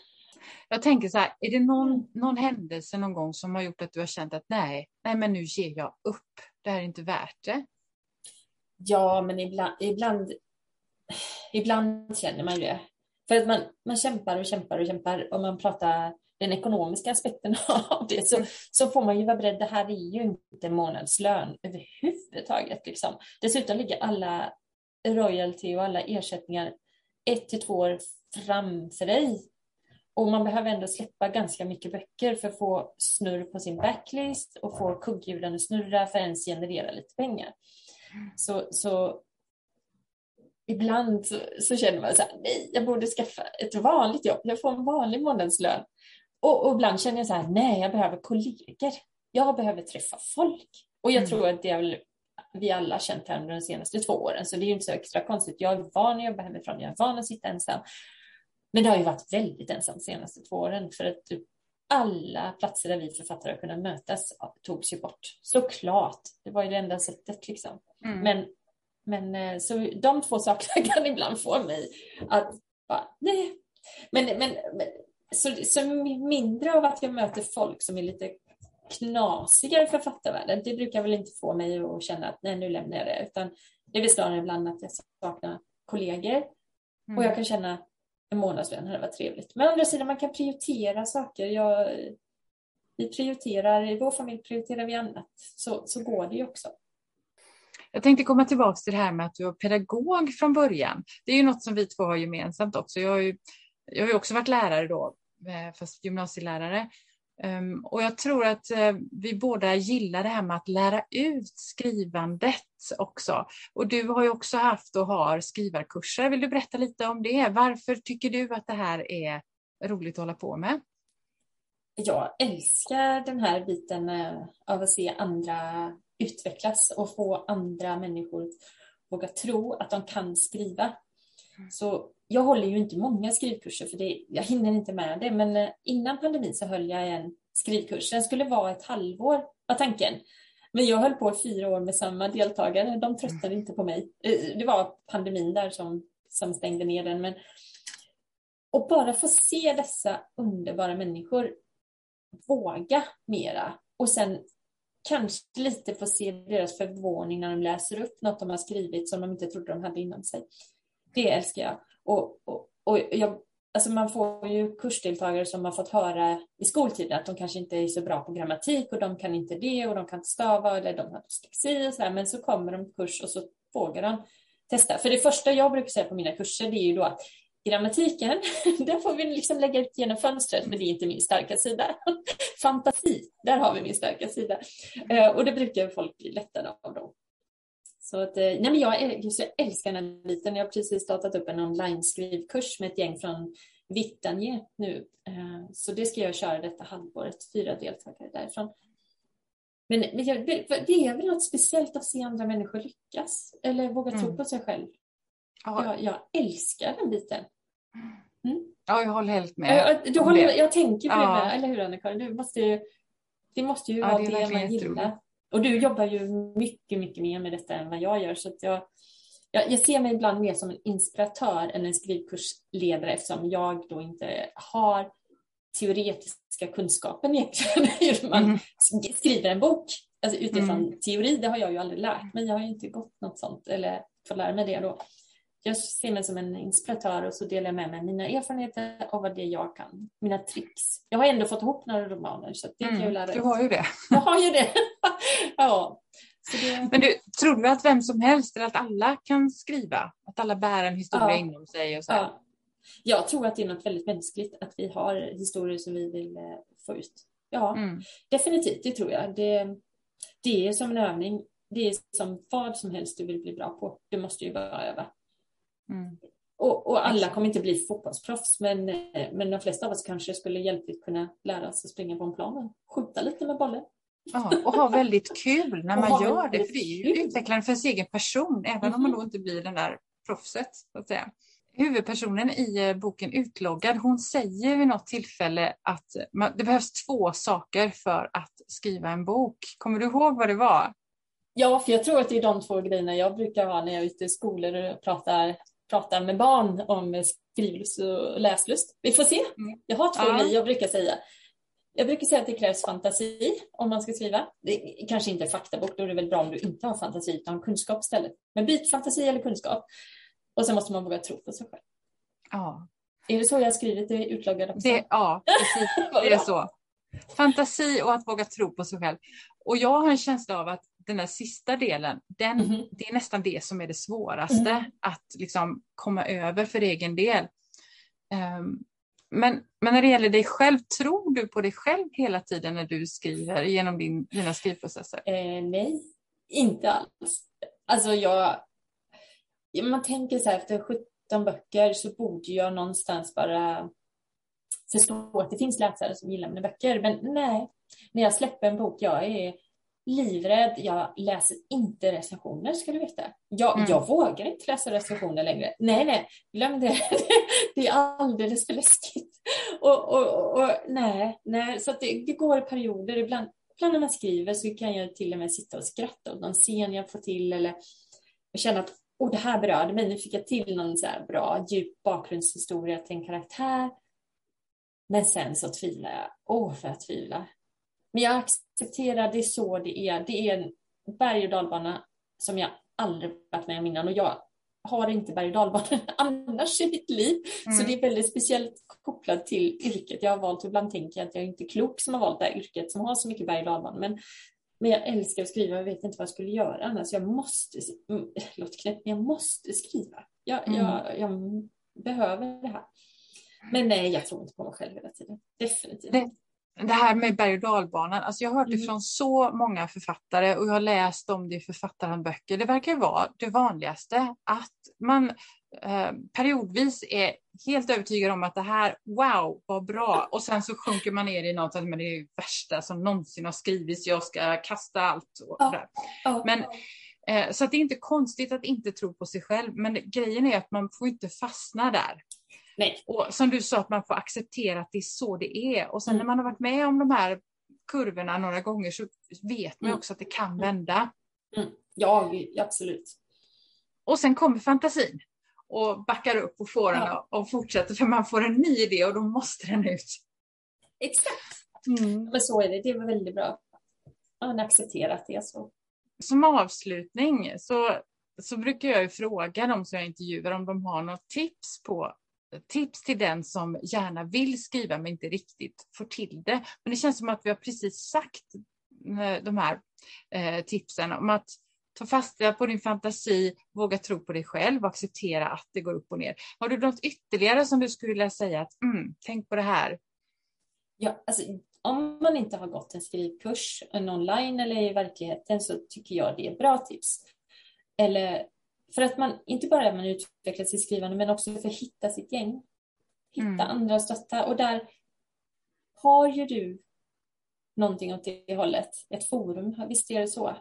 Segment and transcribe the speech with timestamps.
[0.69, 3.93] Jag tänker så här, är det någon, någon händelse någon gång som har gjort att
[3.93, 7.01] du har känt att nej, nej men nu ger jag upp, det här är inte
[7.01, 7.65] värt det?
[8.77, 10.33] Ja, men ibland, ibland,
[11.53, 12.79] ibland känner man ju det.
[13.27, 17.55] För att man, man kämpar och kämpar och kämpar och man pratar den ekonomiska aspekten
[17.89, 19.59] av det så, så får man ju vara beredd.
[19.59, 22.87] Det här är ju inte månadslön överhuvudtaget.
[22.87, 23.17] Liksom.
[23.41, 24.53] Dessutom ligger alla
[25.07, 26.73] royalty och alla ersättningar
[27.25, 27.99] ett till två år
[28.45, 29.50] framför dig.
[30.13, 34.57] Och man behöver ändå släppa ganska mycket böcker för att få snurr på sin backlist
[34.61, 37.53] och få kugghjulen att snurra för att ens generera lite pengar.
[38.35, 39.21] Så, så
[40.67, 44.39] ibland så, så, känner man så här, nej, jag borde skaffa ett vanligt jobb.
[44.43, 45.83] Jag får en vanlig månadslön.
[46.39, 48.91] Och, och ibland känner jag så här, nej, jag behöver kollegor.
[49.31, 50.69] Jag behöver träffa folk.
[51.01, 51.29] Och jag mm.
[51.29, 52.01] tror att det är
[52.53, 54.91] vi alla känt här under de senaste två åren, så det är ju inte så
[54.91, 55.55] extra konstigt.
[55.59, 57.79] Jag är van att jobba hemifrån, jag är van att sitta ensam.
[58.73, 61.43] Men det har ju varit väldigt ensamt senaste två åren för att typ
[61.89, 65.19] alla platser där vi författare har kunnat mötas togs ju bort.
[65.41, 67.79] Såklart, det var ju det enda sättet liksom.
[68.05, 68.19] Mm.
[68.19, 68.45] Men,
[69.05, 71.89] men eh, så de två sakerna kan ibland få mig
[72.29, 72.53] att
[72.87, 73.57] bara, nej.
[74.11, 74.37] Men, men,
[74.73, 74.87] men
[75.35, 78.31] så, så mindre av att jag möter folk som är lite
[78.99, 83.05] knasigare författarvärlden, det brukar väl inte få mig att känna att nej, nu lämnar jag
[83.05, 83.49] det, utan
[83.85, 86.43] det är väl snarare ibland att jag saknar kollegor
[87.07, 87.17] mm.
[87.17, 87.77] och jag kan känna
[88.31, 89.55] en månadslön hade varit trevligt.
[89.55, 91.45] Men å andra sidan, man kan prioritera saker.
[91.45, 91.89] Jag,
[92.97, 96.69] vi prioriterar, i vår familj prioriterar vi annat, så, så går det ju också.
[97.91, 101.03] Jag tänkte komma tillbaka till det här med att du var pedagog från början.
[101.25, 102.99] Det är ju något som vi två har gemensamt också.
[102.99, 103.37] Jag har ju,
[103.85, 105.15] jag har ju också varit lärare då,
[105.47, 106.89] eh, fast gymnasielärare.
[107.43, 111.51] Um, och jag tror att uh, vi båda gillar det här med att lära ut
[111.55, 112.55] skrivandet
[112.97, 113.45] också.
[113.73, 116.29] Och du har ju också haft och har skrivarkurser.
[116.29, 117.49] Vill du berätta lite om det?
[117.49, 119.41] Varför tycker du att det här är
[119.83, 120.81] roligt att hålla på med?
[121.95, 128.49] Jag älskar den här biten uh, av att se andra utvecklas och få andra människor
[129.09, 130.83] våga tro att de kan skriva.
[131.57, 131.71] Mm.
[131.71, 135.55] Så jag håller ju inte många skrivkurser för det, jag hinner inte med det, men
[135.55, 138.09] eh, innan pandemin så höll jag en skrivkurs.
[138.09, 140.13] Den skulle vara ett halvår, var tanken.
[140.73, 142.97] Men jag höll på i fyra år med samma deltagare.
[142.97, 144.11] De tröttnade inte på mig.
[144.23, 147.21] Eh, eh, det var pandemin där som, som stängde ner den.
[147.21, 147.33] Men...
[148.71, 151.53] Och bara få se dessa underbara människor
[152.47, 154.39] våga mera och sen
[155.09, 159.21] kanske lite få se deras förvåning när de läser upp något de har skrivit som
[159.21, 160.47] de inte trodde de hade inom sig.
[161.13, 161.79] Det älskar jag.
[162.05, 163.37] Och, och, och jag,
[163.73, 167.77] alltså man får ju kursdeltagare som har fått höra i skoltiden att de kanske inte
[167.77, 170.77] är så bra på grammatik och de kan inte det och de kan inte stava
[170.77, 173.43] eller de har dyslexi och så här, men så kommer de på kurs och så
[173.73, 174.23] vågar de
[174.69, 174.97] testa.
[174.97, 177.21] För det första jag brukar säga på mina kurser det är ju då att
[177.69, 178.41] grammatiken,
[178.79, 181.95] den får vi liksom lägga ut genom fönstret, men det är inte min starka sida.
[182.61, 184.59] Fantasi, där har vi min starka sida.
[185.09, 187.13] Eh, och det brukar folk bli lättade av då.
[188.03, 190.55] Så att, eh, nej men jag, jag älskar den här biten.
[190.55, 193.55] Jag har precis startat upp en online-skrivkurs med ett gäng från
[193.89, 195.07] Vittange nu.
[195.27, 198.69] Eh, så det ska jag köra detta halvåret, fyra deltagare därifrån.
[199.89, 204.11] Men, men jag, det är väl något speciellt att se andra människor lyckas eller våga
[204.11, 204.23] mm.
[204.23, 204.87] tro på sig själv.
[205.65, 207.45] Jag, jag, älskar den biten.
[208.47, 208.73] Mm.
[208.85, 210.01] Ja, jag håller helt med.
[210.05, 211.19] Jag, du håller, jag tänker på ja.
[211.19, 212.13] det, med, eller hur Annika?
[212.13, 212.81] Du måste
[213.53, 215.19] det måste ju ja, vara det, det man gillar.
[215.51, 218.35] Och du jobbar ju mycket, mycket mer med detta än vad jag gör.
[218.35, 218.81] Så att jag,
[219.51, 224.01] jag, jag ser mig ibland mer som en inspiratör än en skrivkursledare eftersom jag då
[224.01, 225.11] inte har
[225.79, 228.59] teoretiska kunskapen egentligen hur man mm.
[229.13, 229.85] skriver en bok.
[230.21, 230.99] Alltså utifrån mm.
[230.99, 232.45] teori, det har jag ju aldrig lärt mig.
[232.45, 234.97] Jag har ju inte gått något sånt eller fått lära mig det då
[235.63, 239.21] jag ser mig som en inspiratör och så delar jag med mig mina erfarenheter och
[239.21, 240.81] vad det jag kan, mina tricks.
[241.09, 243.61] Jag har ändå fått ihop några romaner så det mm, kan jag lära Du har
[243.61, 243.85] ju det.
[244.09, 244.69] Jag har ju det.
[245.57, 246.01] ja.
[246.51, 246.89] Det...
[246.91, 250.11] Men du, tror du att vem som helst eller att alla kan skriva?
[250.25, 251.37] Att alla bär en historia ja.
[251.37, 251.97] inom sig?
[251.97, 252.41] Och så ja.
[253.03, 256.37] Jag tror att det är något väldigt mänskligt att vi har historier som vi vill
[256.37, 256.43] eh,
[256.85, 257.13] få ut.
[257.49, 258.01] Ja, mm.
[258.29, 259.35] definitivt, det tror jag.
[259.35, 259.67] Det,
[260.43, 263.69] det är som en övning det är som vad som helst du vill bli bra
[263.69, 263.99] på.
[264.09, 265.11] Du måste ju bara öva.
[265.91, 266.17] Mm.
[266.57, 268.85] Och, och, alla kommer inte bli fotbollsproffs, men,
[269.31, 272.33] men de flesta av oss kanske skulle hjälpligt kunna lära oss att springa på en
[272.33, 273.83] plan och skjuta lite med bollen.
[274.23, 277.71] Ja, och ha väldigt kul när man gör det, för det är ju utvecklande för
[277.71, 280.75] ens egen person, även om man då inte blir den där proffset.
[280.91, 281.31] Så att säga.
[281.73, 287.31] Huvudpersonen i eh, boken Utloggad, hon säger vid något tillfälle att man, det behövs två
[287.33, 289.57] saker för att skriva en bok.
[289.77, 290.93] Kommer du ihåg vad det var?
[291.53, 294.01] Ja, för jag tror att det är de två grejerna jag brukar ha när jag
[294.01, 295.55] är ute i skolor och pratar,
[295.91, 297.23] pratar med barn om
[297.53, 298.97] skrivlust och läslust.
[299.01, 299.35] Vi får se.
[299.57, 299.81] Mm.
[299.85, 300.37] Jag har två Ja.
[300.37, 301.13] grejer jag brukar säga.
[301.93, 304.47] Jag brukar säga att det krävs fantasi om man ska skriva.
[304.61, 306.97] Det är kanske inte är faktabok, då är det väl bra om du inte har
[306.97, 308.31] fantasi utan kunskap istället.
[308.55, 309.85] Men byt fantasi eller kunskap.
[310.55, 311.81] Och sen måste man våga tro på sig själv.
[312.51, 312.87] Ja,
[313.27, 314.87] Är det så jag har skrivit det utloggad också?
[314.87, 316.11] det, ja precis.
[316.23, 316.69] Det är så.
[317.37, 319.17] Fantasi och att våga tro på sig själv.
[319.65, 322.87] Och jag har en känsla av att den där sista delen, den, Mhm.
[322.91, 324.83] det är nästan det som är det svåraste Mm.
[324.99, 327.47] att liksom komma över för egen del.
[328.33, 328.79] Ehm,
[329.35, 332.85] men, men när det gäller dig själv, tror du på dig själv hela tiden när
[332.85, 335.21] du skriver genom din, dina skrivprocesser?
[335.25, 336.01] Eh, nej,
[336.49, 337.47] inte alls.
[337.87, 338.63] Alltså jag...
[339.71, 343.89] ja, Man tänker så här, efter 17 böcker så borde jag någonstans bara
[344.91, 347.01] förstå att det finns läsare som gillar mina böcker.
[347.01, 347.71] Men nej,
[348.11, 349.53] när jag släpper en bok, jag är
[350.05, 350.73] livrädd.
[350.77, 353.23] Jag läser inte recensioner, ska du veta.
[353.47, 353.89] Jag, Mm.
[353.91, 355.73] jag vågar inte läsa recensioner längre.
[355.79, 356.97] Nej, nej, glöm det.
[357.75, 359.31] Det är alldeles för läskigt.
[359.81, 363.17] Och, och, och, nej, nej, så att det, det går i perioder.
[363.17, 366.41] Ibland, ibland när man skriver så kan jag till och med sitta och skratta åt
[366.41, 367.75] någon scen jag får till eller
[368.57, 370.09] känner att oh, det här berörde mig.
[370.09, 373.89] Nu fick jag till någon så bra djup bakgrundshistoria till en karaktär.
[375.09, 376.31] Men sen så tvivlar jag.
[376.45, 377.49] Åh, för jag tvivlar.
[378.13, 380.23] Men jag accepterar, det så det är.
[380.27, 380.71] Det är en
[381.17, 382.05] berg och dalbana
[382.37, 384.41] som jag aldrig varit med om innan och jag
[384.89, 387.43] har inte berg och dalbanor annars i mitt liv.
[387.63, 387.85] Så Mm.
[387.87, 390.63] det är väldigt speciellt kopplat till yrket jag har valt.
[390.63, 393.01] Ibland tänker jag att jag är inte klok som har valt det här yrket som
[393.01, 393.99] har så mycket berg och dalbanor.
[393.99, 394.17] Men,
[394.79, 397.13] men jag älskar att skriva, jag vet inte vad jag skulle göra annars.
[397.13, 398.25] Jag måste, mm,
[398.57, 400.23] låt knäppt, men jag måste skriva.
[400.43, 400.79] Jag, Mm.
[400.81, 401.31] jag, jag
[402.03, 402.83] behöver det här.
[403.71, 405.39] Men nej, jag tror inte på mig själv hela tiden.
[405.59, 406.11] Definitivt.
[406.11, 406.31] Det-
[406.75, 408.85] Det här med berg och dalbanan, alltså jag har hört det Mm.
[408.85, 412.57] från så många författare och jag har läst om det i författarhandböcker.
[412.57, 415.29] Det verkar vara det vanligaste att man
[415.81, 420.29] eh, periodvis är helt övertygad om att det här, wow, vad bra.
[420.31, 423.03] Och sen så sjunker man ner i något att men det är det värsta som
[423.03, 425.39] någonsin har skrivits, jag ska kasta allt.
[425.47, 425.89] Och Ja.
[426.23, 426.43] Ja.
[426.45, 426.63] Men,
[427.27, 430.57] eh, så det är inte konstigt att inte tro på sig själv, men grejen är
[430.57, 432.23] att man får inte fastna där.
[432.81, 433.03] Nej.
[433.07, 435.87] Och som du sa, att man får acceptera att det är så det är.
[435.91, 436.17] Och sen Mm.
[436.27, 437.41] när man har varit med om de här
[437.91, 439.03] kurvorna några gånger så
[439.49, 439.97] vet man Mm.
[439.97, 441.11] också att det kan vända.
[441.95, 443.17] Ja, absolut.
[444.03, 445.19] Och sen kommer fantasin
[445.67, 447.27] och backar upp och får den Ja.
[447.31, 450.05] och, fortsätter för man får en ny idé och då måste den ut.
[450.99, 451.65] Exakt.
[452.31, 452.81] Men så är det.
[452.81, 453.59] Det var väldigt bra.
[454.41, 455.71] Man accepterar att det är så.
[456.23, 457.97] Som avslutning så,
[458.41, 462.13] så brukar jag fråga de som jag intervjuar om de har något tips på
[462.67, 466.63] tips till den som gärna vill skriva men inte riktigt får till det.
[466.83, 468.55] Men det känns som att vi har precis sagt
[469.07, 469.79] eh, de här
[470.31, 471.49] eh, tipsen om att
[471.99, 475.93] ta fasta på din fantasi, våga tro på dig själv och acceptera att det går
[475.93, 476.35] upp och ner.
[476.59, 479.99] Har du något ytterligare som du skulle vilja säga att mm, tänk på det här?
[480.97, 481.43] Ja, alltså,
[481.81, 486.37] om man inte har gått en skrivkurs, en online eller i verkligheten, så tycker jag
[486.37, 487.25] det är bra tips.
[487.97, 488.45] Eller
[488.95, 492.09] för att man, inte bara att man utvecklar sitt skrivande, men också för att hitta
[492.09, 492.63] sitt gäng.
[493.33, 493.59] Hitta Mm.
[493.59, 494.45] andra att stötta.
[494.45, 494.87] Och där
[495.93, 496.81] har ju du
[497.75, 498.89] någonting åt det hållet.
[499.09, 500.57] Ett forum, visst är det så?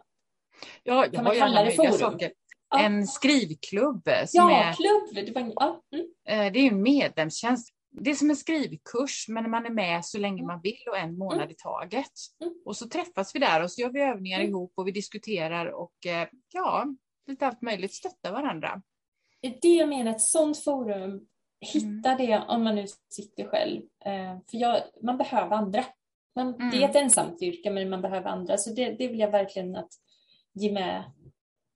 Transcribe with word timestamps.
Ja, 0.83 1.05
jag 1.05 1.13
Kan 1.15 1.25
man 1.25 1.35
kalla 1.37 1.59
alla 1.61 1.65
det 1.71 1.77
forum? 1.77 1.93
saker. 1.93 2.33
Ja. 2.71 2.81
En 2.81 3.07
skrivklubb 3.07 4.03
Ja, 4.33 4.51
är 4.65 4.73
klubb! 4.73 5.27
Det 5.27 5.33
var, 5.33 5.53
ja, 5.57 5.83
mm. 5.93 6.07
Eh, 6.29 6.53
Det 6.53 6.59
är 6.59 6.63
ju 6.63 6.69
en 6.69 6.83
medlemstjänst. 6.83 7.69
Det 7.93 8.11
är 8.11 8.15
som 8.15 8.31
en 8.31 8.37
skrivkurs, 8.37 9.27
men 9.29 9.51
man 9.51 9.67
är 9.67 9.71
med 9.71 10.05
så 10.05 10.19
länge 10.19 10.35
Mm. 10.43 10.47
man 10.47 10.61
vill 10.63 10.85
och 10.91 10.99
en 10.99 11.19
månad 11.19 11.39
Mm. 11.41 11.51
i 11.51 11.55
taget. 11.55 12.11
Mm. 12.43 12.55
Och 12.65 12.77
så 12.77 12.89
träffas 12.89 13.35
vi 13.35 13.39
där 13.39 13.63
och 13.63 13.73
så 13.73 13.81
gör 13.81 13.91
vi 13.93 14.01
övningar 14.01 14.39
Mm. 14.39 14.51
ihop 14.51 14.73
och 14.77 14.87
vi 14.87 14.93
diskuterar 14.93 15.67
och 15.67 16.07
eh, 16.07 16.29
ja, 16.53 16.87
lite 17.27 17.47
allt 17.47 17.63
möjligt, 17.63 17.95
stöttar 17.95 18.33
varandra. 18.33 18.83
Det 19.41 19.49
är 19.49 19.59
det 19.63 19.75
jag 19.75 19.89
menar, 19.89 20.11
ett 20.11 20.21
sånt 20.21 20.65
forum. 20.65 21.27
Hitta 21.61 22.11
Mm. 22.13 22.17
det 22.27 22.39
om 22.49 22.65
man 22.65 22.75
nu 22.75 22.87
sitter 23.09 23.45
själv. 23.45 23.83
Eh, 24.05 24.39
för 24.51 24.59
jag, 24.59 24.83
man 25.03 25.19
behöver 25.19 25.57
andra. 25.57 25.85
Man, 26.37 26.55
Mm. 26.55 26.71
Det 26.71 26.77
är 26.85 26.89
ett 26.89 26.97
ensamt 26.97 27.43
yrke, 27.43 27.71
men 27.71 27.91
man 27.91 28.03
behöver 28.03 28.31
andra. 28.31 28.59
Så 28.59 28.71
det, 28.71 28.91
det 28.91 29.09
vill 29.09 29.19
jag 29.21 29.31
verkligen 29.31 29.77
att 29.77 29.93
ge 30.53 30.73
med. 30.73 31.05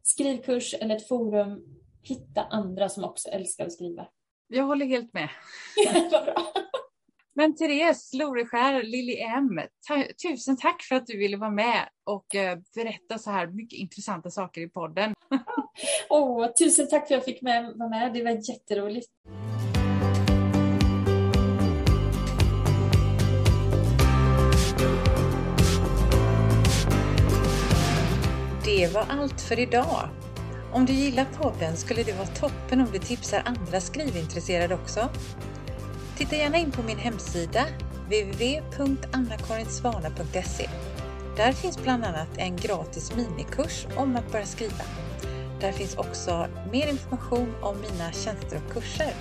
Skrivkurs 0.03 0.75
eller 0.75 0.97
ett 0.97 1.09
forum. 1.09 1.65
Hitta 2.03 2.43
andra 2.45 2.89
som 2.89 3.05
också 3.05 3.29
älskar 3.29 3.67
att 3.67 3.73
skriva. 3.73 4.07
Jag 4.49 4.65
håller 4.65 4.87
helt 4.87 5.13
med. 5.13 5.29
Vad 6.13 6.25
bra. 6.25 6.35
Men 7.37 7.57
Therese 7.57 8.13
Loreskär, 8.15 8.83
Lilly 8.83 9.17
M, 9.21 9.61
ta- 9.89 10.29
tusen 10.29 10.57
tack 10.57 10.83
för 10.83 10.95
att 10.95 11.07
du 11.07 11.19
ville 11.19 11.37
vara 11.37 11.51
med 11.51 11.89
och 12.05 12.35
eh, 12.35 12.59
berätta 12.75 13.19
så 13.19 13.31
här 13.31 13.47
mycket 13.47 13.79
intressanta 13.79 14.31
saker 14.31 14.61
i 14.61 14.69
podden. 14.69 15.15
Åh, 16.09 16.47
tusen 16.53 16.89
tack 16.89 17.09
för 17.09 17.15
att 17.15 17.19
jag 17.19 17.25
fick 17.25 17.43
med, 17.43 17.73
vara 17.77 17.89
med. 17.89 18.13
Det 18.13 18.23
var 18.23 18.31
jätteroligt. 18.31 19.09
Det 28.65 28.95
var 28.95 29.07
allt 29.09 29.41
för 29.41 29.59
idag. 29.59 30.09
Om 30.73 30.87
du 30.87 30.93
gillar 30.93 31.25
podden 31.25 31.77
skulle 31.77 32.03
det 32.03 32.13
vara 32.13 32.27
toppen 32.27 32.81
om 32.81 32.89
du 32.93 32.99
tipsar 32.99 33.43
andra 33.45 33.81
skrivintresserade 33.81 34.75
också. 34.75 35.09
Titta 36.19 36.37
gärna 36.37 36.59
in 36.59 36.71
på 36.71 36.83
min 36.83 36.99
hemsida 36.99 37.67
www.annakarinsvana.se. 38.05 40.69
Där 41.37 41.53
finns 41.53 41.83
bland 41.83 42.05
annat 42.05 42.29
en 42.37 42.57
gratis 42.57 43.13
minikurs 43.17 43.87
om 43.97 44.17
att 44.17 44.33
börja 44.33 44.47
skriva. 44.47 44.85
Där 45.61 45.73
finns 45.73 45.97
också 45.97 46.47
mer 46.73 46.87
information 46.87 47.55
om 47.61 47.77
mina 47.81 48.13
tjänster 48.13 48.61
och 48.67 48.73
kurser. 48.73 49.13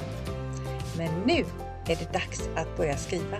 Men 0.97 1.21
nu 1.25 1.45
är 1.85 1.95
det 1.95 2.13
dags 2.13 2.49
att 2.55 2.77
börja 2.77 2.97
skriva. 2.97 3.37